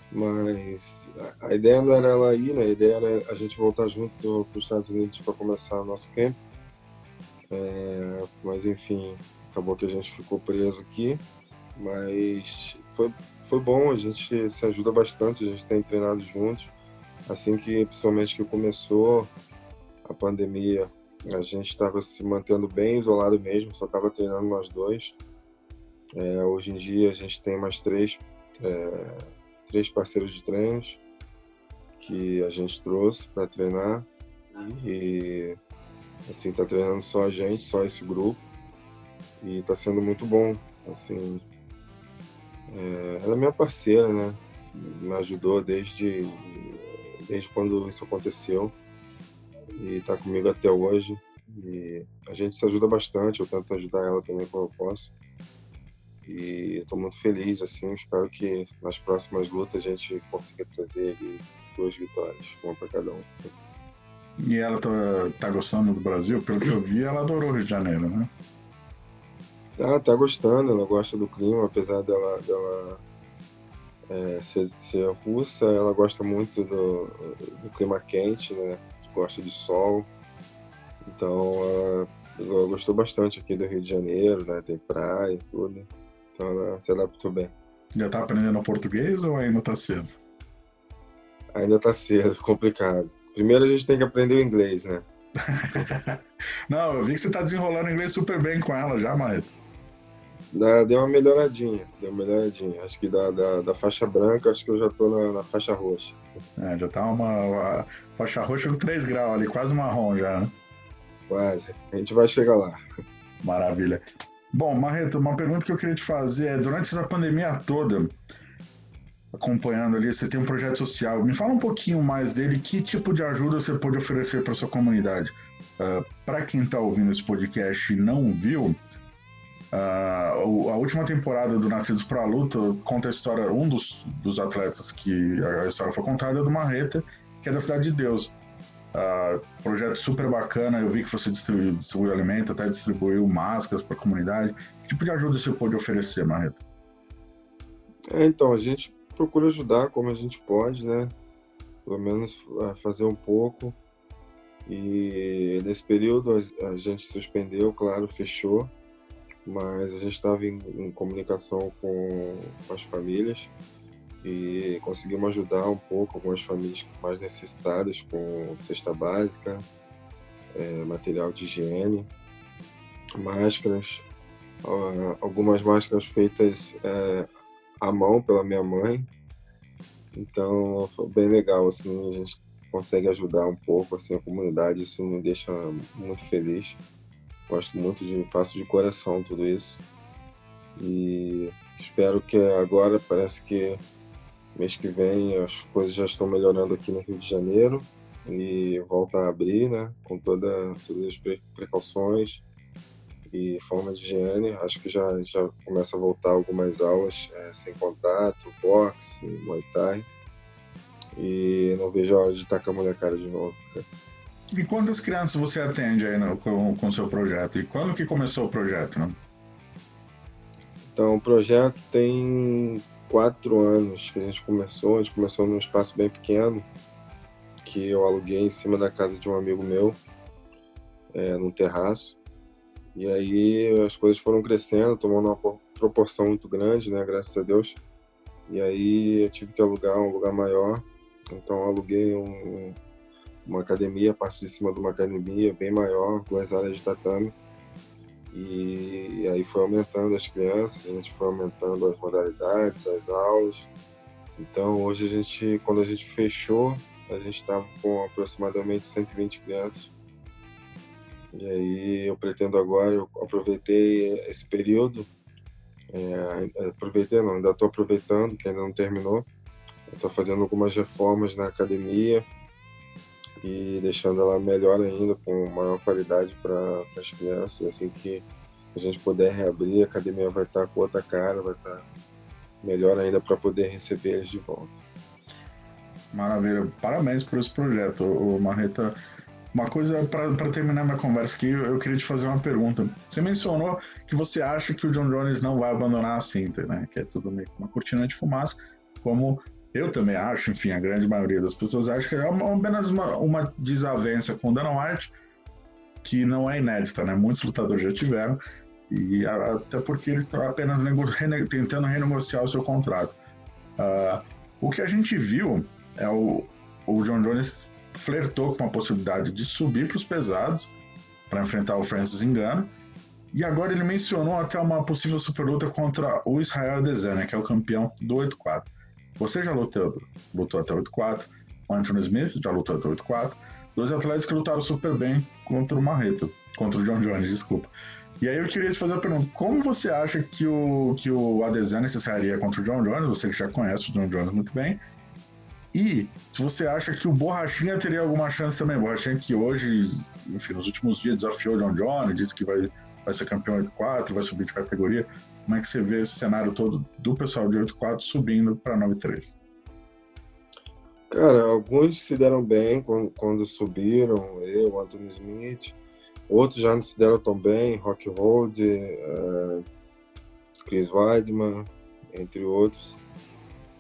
[0.10, 1.06] Mas
[1.42, 2.64] a ideia não era ela ir, né?
[2.64, 6.10] A ideia era a gente voltar junto para os Estados Unidos para começar o nosso
[6.14, 6.34] camp.
[7.52, 9.18] É, mas enfim,
[9.52, 11.20] acabou que a gente ficou preso aqui.
[11.76, 13.14] Mas foi,
[13.44, 16.70] foi bom, a gente se ajuda bastante, a gente tem treinado juntos.
[17.28, 19.28] Assim que, principalmente que começou
[20.06, 20.90] a pandemia,
[21.34, 25.14] a gente estava se mantendo bem isolado mesmo, só estava treinando nós dois.
[26.16, 28.20] É, hoje em dia a gente tem mais três,
[28.62, 29.18] é,
[29.66, 31.00] três parceiros de treinos
[32.00, 34.06] que a gente trouxe para treinar
[34.86, 35.56] e
[36.30, 38.40] assim tá treinando só a gente, só esse grupo
[39.42, 40.56] e está sendo muito bom.
[40.88, 41.40] Assim,
[42.74, 44.36] é, ela é minha parceira, né?
[44.74, 46.22] Me ajudou desde
[47.28, 48.72] desde quando isso aconteceu
[49.80, 51.18] e está comigo até hoje.
[51.64, 55.14] E a gente se ajuda bastante, eu tento ajudar ela também como eu posso.
[56.28, 61.18] E estou muito feliz, assim, espero que nas próximas lutas a gente consiga trazer
[61.76, 63.22] duas vitórias, uma para cada um.
[64.40, 64.90] E ela tá,
[65.40, 66.42] tá gostando do Brasil?
[66.42, 68.30] Pelo que eu vi, ela adorou o Rio de Janeiro, né?
[69.80, 73.00] Ah, tá gostando, ela gosta do clima, apesar dela, dela
[74.10, 77.08] é, ser, ser russa, ela gosta muito do,
[77.62, 78.78] do clima quente, né?
[79.14, 80.06] Gosta de sol.
[81.08, 82.08] Então, ela,
[82.40, 84.62] ela gostou bastante aqui do Rio de Janeiro, né?
[84.62, 85.86] Tem praia e tudo.
[86.34, 87.50] Então, ela se adaptou bem.
[87.96, 90.08] Já tá aprendendo português ou ainda tá cedo?
[91.54, 93.10] Ainda tá cedo, complicado.
[93.34, 95.02] Primeiro a gente tem que aprender o inglês, né?
[96.70, 99.48] Não, eu vi que você tá desenrolando inglês super bem com ela já, Marreto.
[100.88, 102.84] Deu uma melhoradinha, deu uma melhoradinha.
[102.84, 105.74] Acho que da, da, da faixa branca, acho que eu já tô na, na faixa
[105.74, 106.14] roxa.
[106.60, 110.52] É, já tá uma, uma, faixa roxa com 3 graus ali, quase marrom já, né?
[111.28, 111.74] Quase.
[111.92, 112.78] A gente vai chegar lá.
[113.44, 114.00] Maravilha.
[114.54, 118.08] Bom, Marreto, uma pergunta que eu queria te fazer é, durante essa pandemia toda,
[119.34, 121.24] acompanhando ali, você tem um projeto social.
[121.24, 124.68] Me fala um pouquinho mais dele, que tipo de ajuda você pode oferecer para sua
[124.68, 125.32] comunidade?
[125.80, 128.76] Uh, ah, para quem está ouvindo esse podcast e não viu,
[129.74, 134.38] Uh, a última temporada do Nascidos para a Luta conta a história, um dos, dos
[134.38, 137.04] atletas que a história foi contada é do Marreta,
[137.42, 138.32] que é da Cidade de Deus.
[138.94, 143.98] Uh, projeto super bacana, eu vi que você distribuiu, distribuiu alimento, até distribuiu máscaras para
[143.98, 144.54] a comunidade.
[144.84, 146.62] Que tipo de ajuda você pode oferecer, Marreta?
[148.12, 151.10] É, então, a gente procura ajudar como a gente pode, né?
[151.84, 153.74] Pelo menos uh, fazer um pouco.
[154.70, 158.70] E nesse período a, a gente suspendeu, claro, fechou
[159.46, 162.38] mas a gente estava em, em, comunicação com,
[162.68, 163.50] com, as famílias
[164.24, 169.60] e conseguimos ajudar um pouco algumas famílias mais necessitadas com cesta básica,
[170.56, 172.06] é, material de higiene,
[173.18, 174.02] máscaras,
[175.20, 177.28] algumas máscaras feitas é,
[177.82, 179.06] à mão pela minha mãe.
[180.16, 185.04] Então foi bem legal assim, a gente consegue ajudar um pouco assim a comunidade, isso
[185.04, 185.52] me deixa
[185.96, 186.78] muito feliz.
[187.50, 189.80] Gosto muito de, faço de coração tudo isso.
[190.82, 193.78] E espero que agora, parece que
[194.56, 197.82] mês que vem as coisas já estão melhorando aqui no Rio de Janeiro
[198.28, 200.48] e volta a abrir, né, com toda,
[200.88, 201.22] todas as
[201.56, 202.44] precauções
[203.34, 204.52] e forma de higiene.
[204.62, 210.06] Acho que já, já começa a voltar algumas aulas é, sem contato, boxe, muay thai.
[211.18, 213.56] E não vejo a hora de estar com a molecada de novo.
[214.56, 217.60] E quantas crianças você atende aí no, com o seu projeto?
[217.60, 219.00] E quando que começou o projeto?
[219.00, 219.12] Né?
[220.92, 222.82] Então, o projeto tem
[223.14, 224.96] quatro anos que a gente começou.
[224.96, 226.66] A gente começou num espaço bem pequeno,
[227.64, 229.94] que eu aluguei em cima da casa de um amigo meu,
[231.14, 232.18] é, num terraço.
[232.96, 237.06] E aí as coisas foram crescendo, tomando uma proporção muito grande, né?
[237.06, 237.76] Graças a Deus.
[238.50, 240.84] E aí eu tive que alugar um lugar maior.
[241.32, 242.74] Então aluguei um,
[243.46, 247.32] uma academia, parte de cima de uma academia bem maior, duas áreas de tatame.
[248.36, 253.68] E, aí foi aumentando as crianças, a gente foi aumentando as modalidades, as aulas.
[254.40, 256.76] Então hoje a gente, quando a gente fechou,
[257.10, 259.92] a gente estava com aproximadamente 120 crianças.
[261.34, 265.06] E aí eu pretendo agora, eu aproveitei esse período,
[265.92, 269.24] é, aproveitei não, ainda estou aproveitando, que ainda não terminou.
[269.92, 272.26] Estou fazendo algumas reformas na academia,
[273.44, 277.60] e deixando ela melhor ainda, com maior qualidade para as crianças.
[277.62, 278.24] E assim que
[278.76, 281.82] a gente puder reabrir, a academia vai estar com outra cara, vai estar
[282.64, 284.82] melhor ainda para poder receber eles de volta.
[286.14, 288.94] Maravilha, parabéns por esse projeto, o Marreta.
[289.54, 292.90] Uma coisa para terminar minha conversa aqui, eu queria te fazer uma pergunta.
[293.08, 296.88] Você mencionou que você acha que o John Jones não vai abandonar a cinta, né?
[296.92, 298.56] Que é tudo meio uma cortina de fumaça,
[299.04, 299.40] como
[299.74, 303.54] eu também acho, enfim, a grande maioria das pessoas acha que é apenas uma, uma
[303.58, 305.12] desavença com o Dana White
[306.04, 307.16] que não é inédita, né?
[307.16, 308.38] Muitos lutadores já tiveram,
[308.92, 313.16] e até porque eles estão apenas rene tentando renegociar o seu contrato.
[313.80, 314.22] Uh,
[314.62, 315.66] o que a gente viu
[315.98, 316.44] é o,
[316.86, 320.70] o John Jones flertou com a possibilidade de subir para os pesados
[321.30, 322.70] para enfrentar o Francis Engano,
[323.34, 327.38] e agora ele mencionou até uma possível super luta contra o Israel Adesanya, que é
[327.38, 328.66] o campeão do 8-4.
[329.16, 330.02] Você já lutou,
[330.34, 331.26] lutou até 8-4,
[331.68, 333.34] o Anthony Smith já lutou até 8-4,
[333.76, 337.70] dois atletas que lutaram super bem contra o Marreta, contra o John Jones, desculpa.
[338.22, 341.44] E aí eu queria te fazer a pergunta, como você acha que o, que o
[341.44, 344.54] Adesanya se sairia contra o John Jones, você que já conhece o John Jones muito
[344.54, 344.80] bem,
[345.74, 349.90] e se você acha que o Borrachinha teria alguma chance também, Borrachinha que hoje,
[350.30, 352.70] enfim, nos últimos dias desafiou o John Jones, disse que vai,
[353.04, 355.08] vai ser campeão 8-4, vai subir de categoria,
[355.44, 359.36] como é que você vê esse cenário todo do pessoal de 8.4 subindo para 9.3?
[361.10, 365.76] Cara, alguns se deram bem quando, quando subiram, eu, Anthony Smith,
[366.30, 369.64] Outros já não se deram tão bem, Rock Hold, uh,
[370.66, 371.66] Chris Weidman,
[372.14, 372.98] entre outros.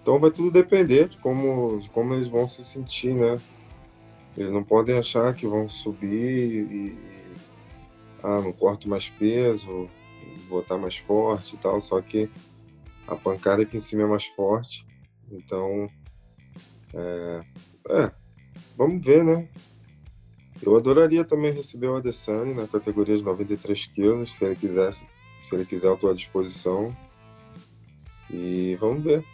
[0.01, 3.39] Então vai tudo depender de como, de como eles vão se sentir, né?
[4.37, 6.97] Eles não podem achar que vão subir e,
[8.21, 9.89] ah, não corto mais peso,
[10.49, 12.29] vou estar mais forte e tal, só que
[13.07, 14.85] a pancada aqui em cima é mais forte.
[15.31, 15.89] Então,
[16.93, 17.41] é,
[17.89, 18.11] é
[18.77, 19.47] vamos ver, né?
[20.61, 25.05] Eu adoraria também receber o Adesanya na categoria de 93 quilos, se ele quisesse,
[25.43, 26.95] se ele quiser, eu estou à disposição.
[28.29, 29.25] E vamos ver,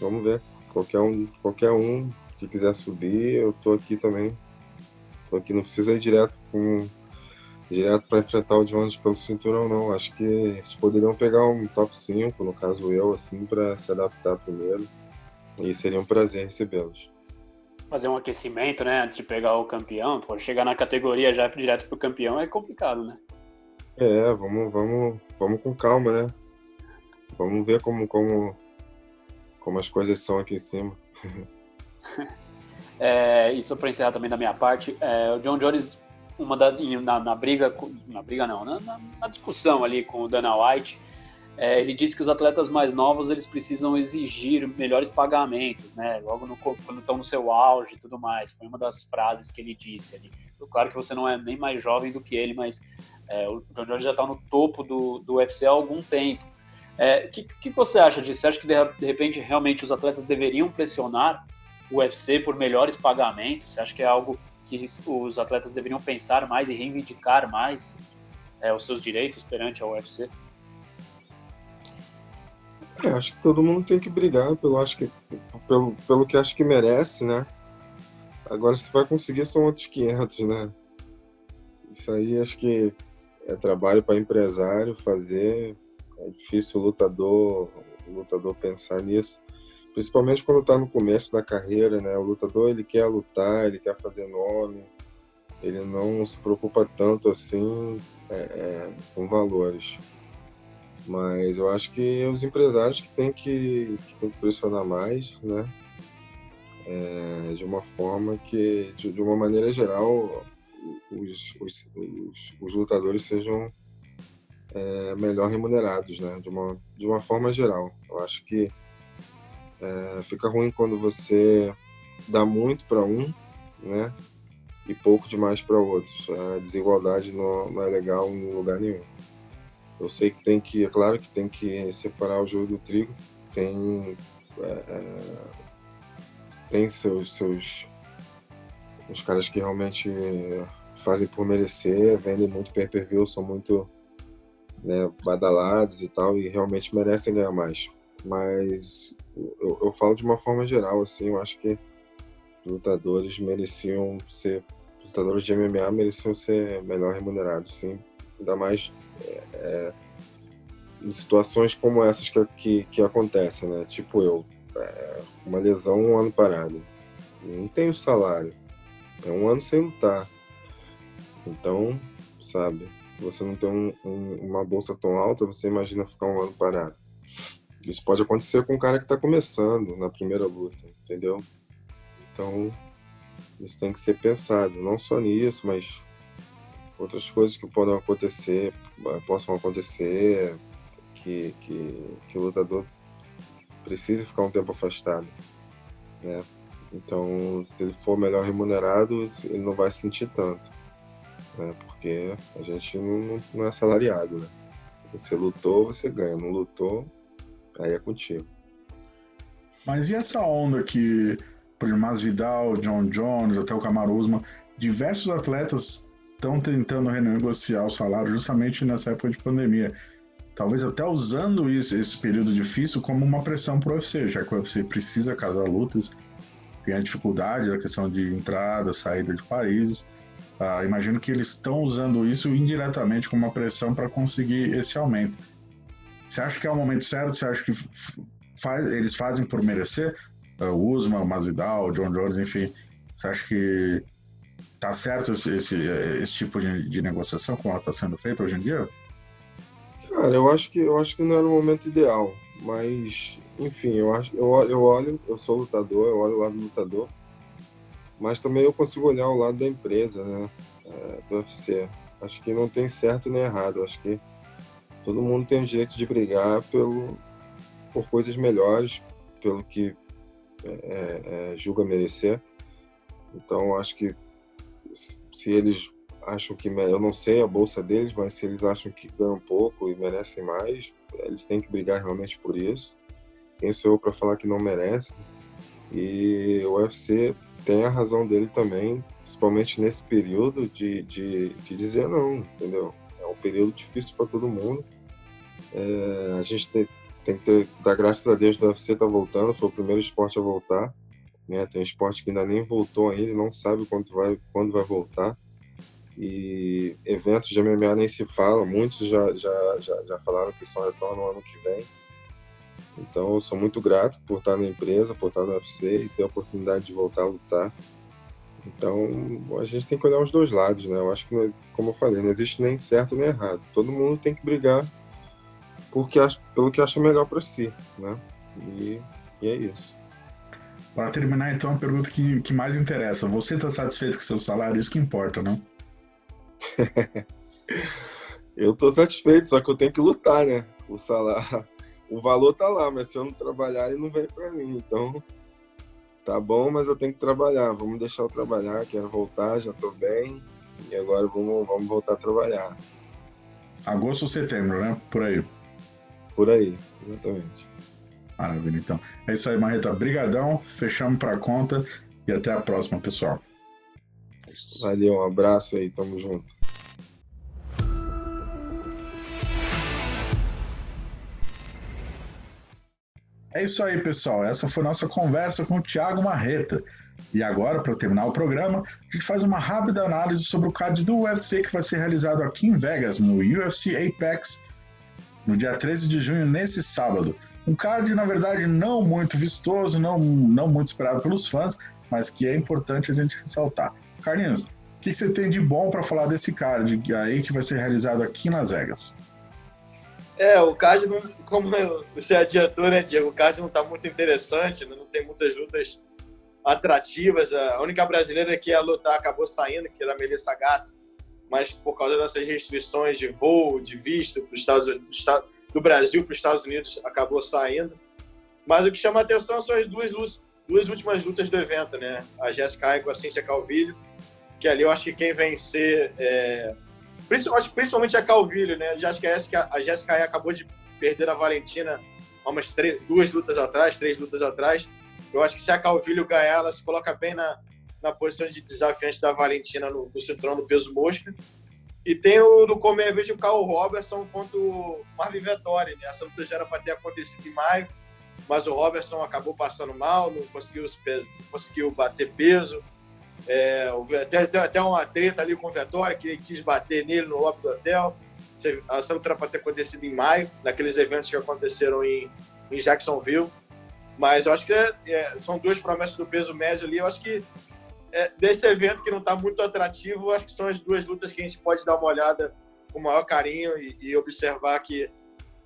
[0.00, 0.40] vamos ver.
[0.72, 4.36] Qualquer um, qualquer um que quiser subir, eu estou aqui também.
[5.24, 6.86] Estou aqui, não precisa ir direto com
[7.70, 9.92] direto para enfrentar o Jones pelo cinturão, não.
[9.92, 14.36] Acho que eles poderiam pegar um top 5, no caso eu, assim, para se adaptar
[14.36, 14.86] primeiro.
[15.60, 17.10] E seria um prazer recebê-los
[17.88, 20.20] fazer um aquecimento, né, antes de pegar o campeão.
[20.20, 23.16] Pô, chegar na categoria já direto pro campeão é complicado, né?
[23.96, 26.34] É, vamos, vamos, vamos com calma, né?
[27.38, 28.56] Vamos ver como, como,
[29.60, 30.96] como as coisas são aqui em cima.
[33.00, 35.98] é, e só para encerrar também da minha parte, é, o John Jones,
[36.38, 37.74] uma da, na, na briga,
[38.06, 38.80] na briga não, na,
[39.20, 40.98] na, discussão ali com o Dana White,
[41.56, 46.20] é, ele disse que os atletas mais novos eles precisam exigir melhores pagamentos, né?
[46.22, 48.52] Logo no, quando estão no seu auge e tudo mais.
[48.52, 50.30] Foi uma das frases que ele disse ali.
[50.70, 52.82] Claro que você não é nem mais jovem do que ele, mas
[53.28, 56.44] é, o John Jones já está no topo do, do UFC há algum tempo.
[56.44, 56.48] O
[56.98, 58.40] é, que, que você acha disso?
[58.40, 61.46] Você acha que de, de repente realmente os atletas deveriam pressionar
[61.90, 63.72] o UFC por melhores pagamentos?
[63.72, 67.96] Você acha que é algo que os atletas deveriam pensar mais e reivindicar mais
[68.60, 70.28] é, os seus direitos perante a UFC?
[73.04, 75.10] É, acho que todo mundo tem que brigar pelo, acho que,
[75.68, 77.46] pelo, pelo que acho que merece, né?
[78.48, 80.72] Agora, se vai conseguir, são outros 500, né?
[81.90, 82.92] Isso aí acho que
[83.46, 85.76] é trabalho para empresário fazer.
[86.18, 87.68] É difícil o lutador,
[88.06, 89.38] o lutador pensar nisso.
[89.96, 92.18] Principalmente quando está no começo da carreira, né?
[92.18, 94.84] O lutador, ele quer lutar, ele quer fazer nome.
[95.62, 99.96] Ele não se preocupa tanto assim é, é, com valores.
[101.06, 105.66] Mas eu acho que os empresários que têm que, que, que pressionar mais, né?
[106.84, 110.44] É, de uma forma que, de, de, uma maneira geral,
[111.10, 113.72] os, os, os, os lutadores sejam
[114.74, 116.38] é, melhor remunerados, né?
[116.38, 117.90] De uma, de uma forma geral.
[118.10, 118.70] Eu acho que
[119.80, 121.74] é, fica ruim quando você
[122.28, 123.32] dá muito para um,
[123.82, 124.12] né?
[124.86, 126.28] E pouco demais para outros.
[126.30, 129.02] A desigualdade não, não é legal em lugar nenhum.
[129.98, 133.14] Eu sei que tem que, é claro que tem que separar o joio do trigo.
[133.52, 134.16] Tem,
[134.60, 135.22] é, é,
[136.70, 137.86] tem seus, seus,
[139.08, 140.10] os caras que realmente
[140.96, 143.88] fazem por merecer, vendem muito pay-per-view, são muito
[144.82, 147.88] né, badalados e tal, e realmente merecem ganhar mais.
[148.24, 151.78] Mas eu, eu falo de uma forma geral, assim, eu acho que
[152.64, 154.64] lutadores mereciam ser,
[155.04, 157.98] lutadores de MMA mereciam ser melhor remunerados, sim.
[158.38, 158.92] Ainda mais
[159.52, 159.92] é,
[161.02, 163.84] em situações como essas que, que, que acontecem, né?
[163.84, 164.44] Tipo eu,
[164.76, 166.82] é, uma lesão um ano parado,
[167.42, 168.52] não tenho salário,
[169.24, 170.28] é um ano sem lutar.
[171.46, 171.98] Então,
[172.40, 176.40] sabe, se você não tem um, um, uma bolsa tão alta, você imagina ficar um
[176.40, 176.94] ano parado.
[177.86, 181.42] Isso pode acontecer com um cara que está começando na primeira luta, entendeu?
[182.32, 182.72] Então,
[183.60, 186.02] isso tem que ser pensado, não só nisso, mas
[186.98, 188.74] outras coisas que podem acontecer,
[189.26, 190.56] possam acontecer,
[191.14, 192.84] que, que, que o lutador
[193.84, 195.26] precise ficar um tempo afastado,
[196.22, 196.42] né?
[196.92, 200.70] Então, se ele for melhor remunerado, ele não vai sentir tanto,
[201.56, 201.74] né?
[201.86, 204.48] Porque a gente não, não é salariado, né?
[205.12, 206.36] Você lutou, você ganha.
[206.36, 207.06] Não lutou,
[207.80, 208.46] aí é contigo.
[209.86, 211.36] Mas e essa onda que,
[211.78, 214.42] por exemplo, Masvidal, John Jones, até o Kamaru Usman,
[214.76, 219.92] diversos atletas estão tentando renegociar o salário justamente nessa época de pandemia.
[220.54, 224.54] Talvez até usando isso, esse período difícil como uma pressão para o UFC, já que
[224.54, 226.10] o UFC precisa casar lutas,
[226.84, 230.06] tem a dificuldade da questão de entrada, saída de países.
[230.58, 235.36] Ah, imagino que eles estão usando isso indiretamente como uma pressão para conseguir esse aumento.
[236.28, 237.34] Você acha que é o momento certo?
[237.34, 237.72] Você acha que
[238.60, 240.16] faz, eles fazem por merecer?
[240.60, 242.72] Uh, Usman, Masvidal, John Jones, enfim.
[243.14, 244.04] Você acha que
[244.78, 248.60] Tá certo esse, esse, tipo de, de, negociação como ela está sendo feita hoje em
[248.60, 248.88] dia?
[250.08, 254.14] Cara, eu acho que eu acho que não era o momento ideal, mas enfim, eu
[254.14, 257.08] acho eu, eu olho, eu sou lutador, eu olho o lado do lutador,
[258.20, 260.50] mas também eu consigo olhar o lado da empresa, né,
[260.84, 261.88] é, do UFC.
[262.20, 263.82] Acho que não tem certo nem errado.
[263.82, 264.20] Acho que
[265.06, 267.16] todo mundo tem o direito de brigar pelo,
[267.92, 269.00] por coisas melhores,
[269.40, 269.94] pelo que
[270.64, 272.42] é, é, é julga merecer.
[273.32, 274.16] Então, acho que
[274.92, 275.88] se eles
[276.26, 279.88] acham que eu não sei a bolsa deles, mas se eles acham que ganham pouco
[279.88, 282.96] e merecem mais, eles têm que brigar realmente por isso.
[283.58, 285.16] Quem sou eu para falar que não merecem?
[285.92, 287.32] E o UFC
[287.64, 292.92] tem a razão dele também, principalmente nesse período, de, de, de dizer não, entendeu?
[293.20, 294.84] É um período difícil para todo mundo.
[295.72, 296.88] É, a gente tem,
[297.24, 300.38] tem que ter, dar graças a Deus do UFC tá voltando, foi o primeiro esporte
[300.38, 300.94] a voltar.
[301.48, 301.64] Né?
[301.66, 305.36] Tem esporte que ainda nem voltou ainda, não sabe quando vai, quando vai voltar.
[306.18, 310.84] E eventos de MMA nem se fala, muitos já, já, já, já falaram que só
[310.84, 311.84] retornam no ano que vem.
[312.98, 316.22] Então eu sou muito grato por estar na empresa, por estar no UFC e ter
[316.22, 317.72] a oportunidade de voltar a lutar.
[318.66, 320.96] Então a gente tem que olhar os dois lados, né?
[320.96, 323.60] Eu acho que, como eu falei, não existe nem certo nem errado.
[323.72, 324.84] Todo mundo tem que brigar
[325.90, 326.18] porque
[326.54, 328.18] pelo que acha melhor para si, né?
[328.78, 329.00] E,
[329.42, 329.94] e é isso.
[330.94, 333.28] Para terminar, então, a pergunta que, que mais interessa.
[333.28, 334.80] Você está satisfeito com seu salário?
[334.80, 335.60] Isso que importa, não?
[338.56, 340.64] eu estou satisfeito, só que eu tenho que lutar, né?
[340.88, 341.66] O salário,
[342.10, 344.78] o valor tá lá, mas se eu não trabalhar, ele não vem para mim.
[344.78, 345.22] Então,
[346.24, 347.72] tá bom, mas eu tenho que trabalhar.
[347.72, 350.42] Vamos deixar eu trabalhar, quero voltar, já estou bem.
[350.90, 352.76] E agora vamos, vamos voltar a trabalhar.
[353.84, 355.00] Agosto ou setembro, né?
[355.10, 355.44] Por aí.
[356.36, 357.66] Por aí, exatamente.
[358.38, 359.00] Maravilha, então.
[359.26, 359.92] É isso aí, Marreta.
[359.94, 361.84] Brigadão, fechamos para conta
[362.28, 363.40] e até a próxima, pessoal.
[364.80, 366.44] Valeu, um abraço aí, tamo junto.
[373.54, 374.44] É isso aí, pessoal.
[374.44, 376.84] Essa foi nossa conversa com o Thiago Marreta.
[377.32, 381.02] E agora, para terminar o programa, a gente faz uma rápida análise sobre o card
[381.06, 384.60] do UFC que vai ser realizado aqui em Vegas, no UFC Apex,
[385.46, 387.36] no dia 13 de junho, nesse sábado.
[387.66, 391.76] Um card, na verdade, não muito vistoso, não, não muito esperado pelos fãs,
[392.10, 393.92] mas que é importante a gente ressaltar.
[394.22, 394.68] Carlinhos, o
[395.00, 398.48] que você tem de bom para falar desse card aí que vai ser realizado aqui
[398.48, 399.14] Las Vegas?
[400.38, 401.06] É, o card,
[401.44, 401.70] como
[402.14, 403.28] você adiantou, né, Diego?
[403.28, 406.00] O card não está muito interessante, não tem muitas lutas
[406.64, 407.52] atrativas.
[407.52, 410.92] A única brasileira que ia lutar acabou saindo, que era a Melissa Gato,
[411.50, 415.24] mas por causa dessas restrições de voo, de visto para os Estados Unidos,
[415.72, 417.98] do Brasil para os Estados Unidos acabou saindo.
[418.66, 420.12] Mas o que chama atenção são as duas,
[420.68, 422.24] duas últimas lutas do evento, né?
[422.40, 423.96] A Jessica com a Cintia Calvillo,
[424.58, 426.74] que ali eu acho que quem vencer, é...
[427.74, 428.98] principalmente a Calvillo, né?
[428.98, 430.66] Já acho que a Jessica, a Jessica acabou de
[430.98, 432.00] perder a Valentina
[432.44, 434.88] umas três, duas lutas atrás, três lutas atrás.
[435.32, 437.58] Eu acho que se a Calvillo ganhar, ela se coloca bem na,
[438.02, 441.34] na posição de desafiante da Valentina no, no do peso mosca.
[442.04, 446.06] E tem o no Comer Vejo o Carl Robertson contra o Marvin Vettori, né?
[446.06, 447.88] Essa luta já era para ter acontecido em maio,
[448.48, 452.80] mas o Robertson acabou passando mal, não conseguiu, não conseguiu bater peso.
[453.48, 453.90] É,
[454.22, 457.68] até, até uma treta ali com o Vettori, que quis bater nele no lobby do
[457.70, 458.16] hotel.
[458.88, 462.30] Essa luta era para ter acontecido em maio, naqueles eventos que aconteceram em,
[462.70, 463.50] em Jacksonville.
[464.16, 466.98] Mas eu acho que é, é, são duas promessas do peso médio ali.
[466.98, 467.42] Eu acho que
[468.16, 471.42] é, desse evento que não está muito atrativo, acho que são as duas lutas que
[471.42, 472.54] a gente pode dar uma olhada
[472.90, 475.10] com o maior carinho e, e observar que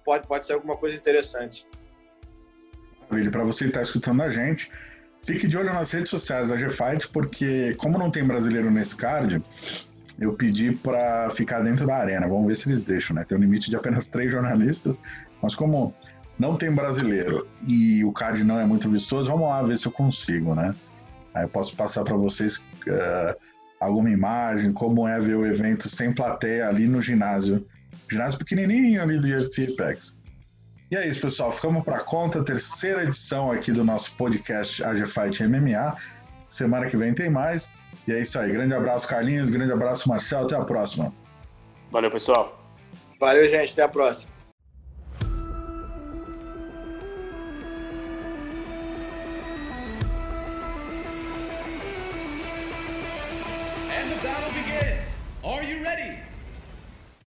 [0.04, 1.64] pode, pode ser alguma coisa interessante.
[3.08, 4.68] Para você que está escutando a gente,
[5.22, 9.40] fique de olho nas redes sociais da GFight, porque como não tem brasileiro nesse card,
[10.18, 12.26] eu pedi para ficar dentro da arena.
[12.26, 13.24] Vamos ver se eles deixam, né?
[13.24, 15.00] Tem um limite de apenas três jornalistas,
[15.40, 15.94] mas como
[16.36, 19.92] não tem brasileiro e o card não é muito vistoso, vamos lá ver se eu
[19.92, 20.74] consigo, né?
[21.34, 23.36] Aí eu posso passar para vocês uh,
[23.80, 27.66] alguma imagem, como é ver o evento sem plateia ali no ginásio.
[28.10, 30.18] Ginásio pequenininho ali do UFC Apex.
[30.90, 31.52] E é isso, pessoal.
[31.52, 35.96] Ficamos para conta, terceira edição aqui do nosso podcast AG Fight MMA.
[36.48, 37.70] Semana que vem tem mais.
[38.08, 38.50] E é isso aí.
[38.50, 39.50] Grande abraço, Carlinhos.
[39.50, 40.40] Grande abraço, Marcel.
[40.40, 41.14] Até a próxima.
[41.92, 42.60] Valeu, pessoal.
[43.20, 43.72] Valeu, gente.
[43.72, 44.39] Até a próxima.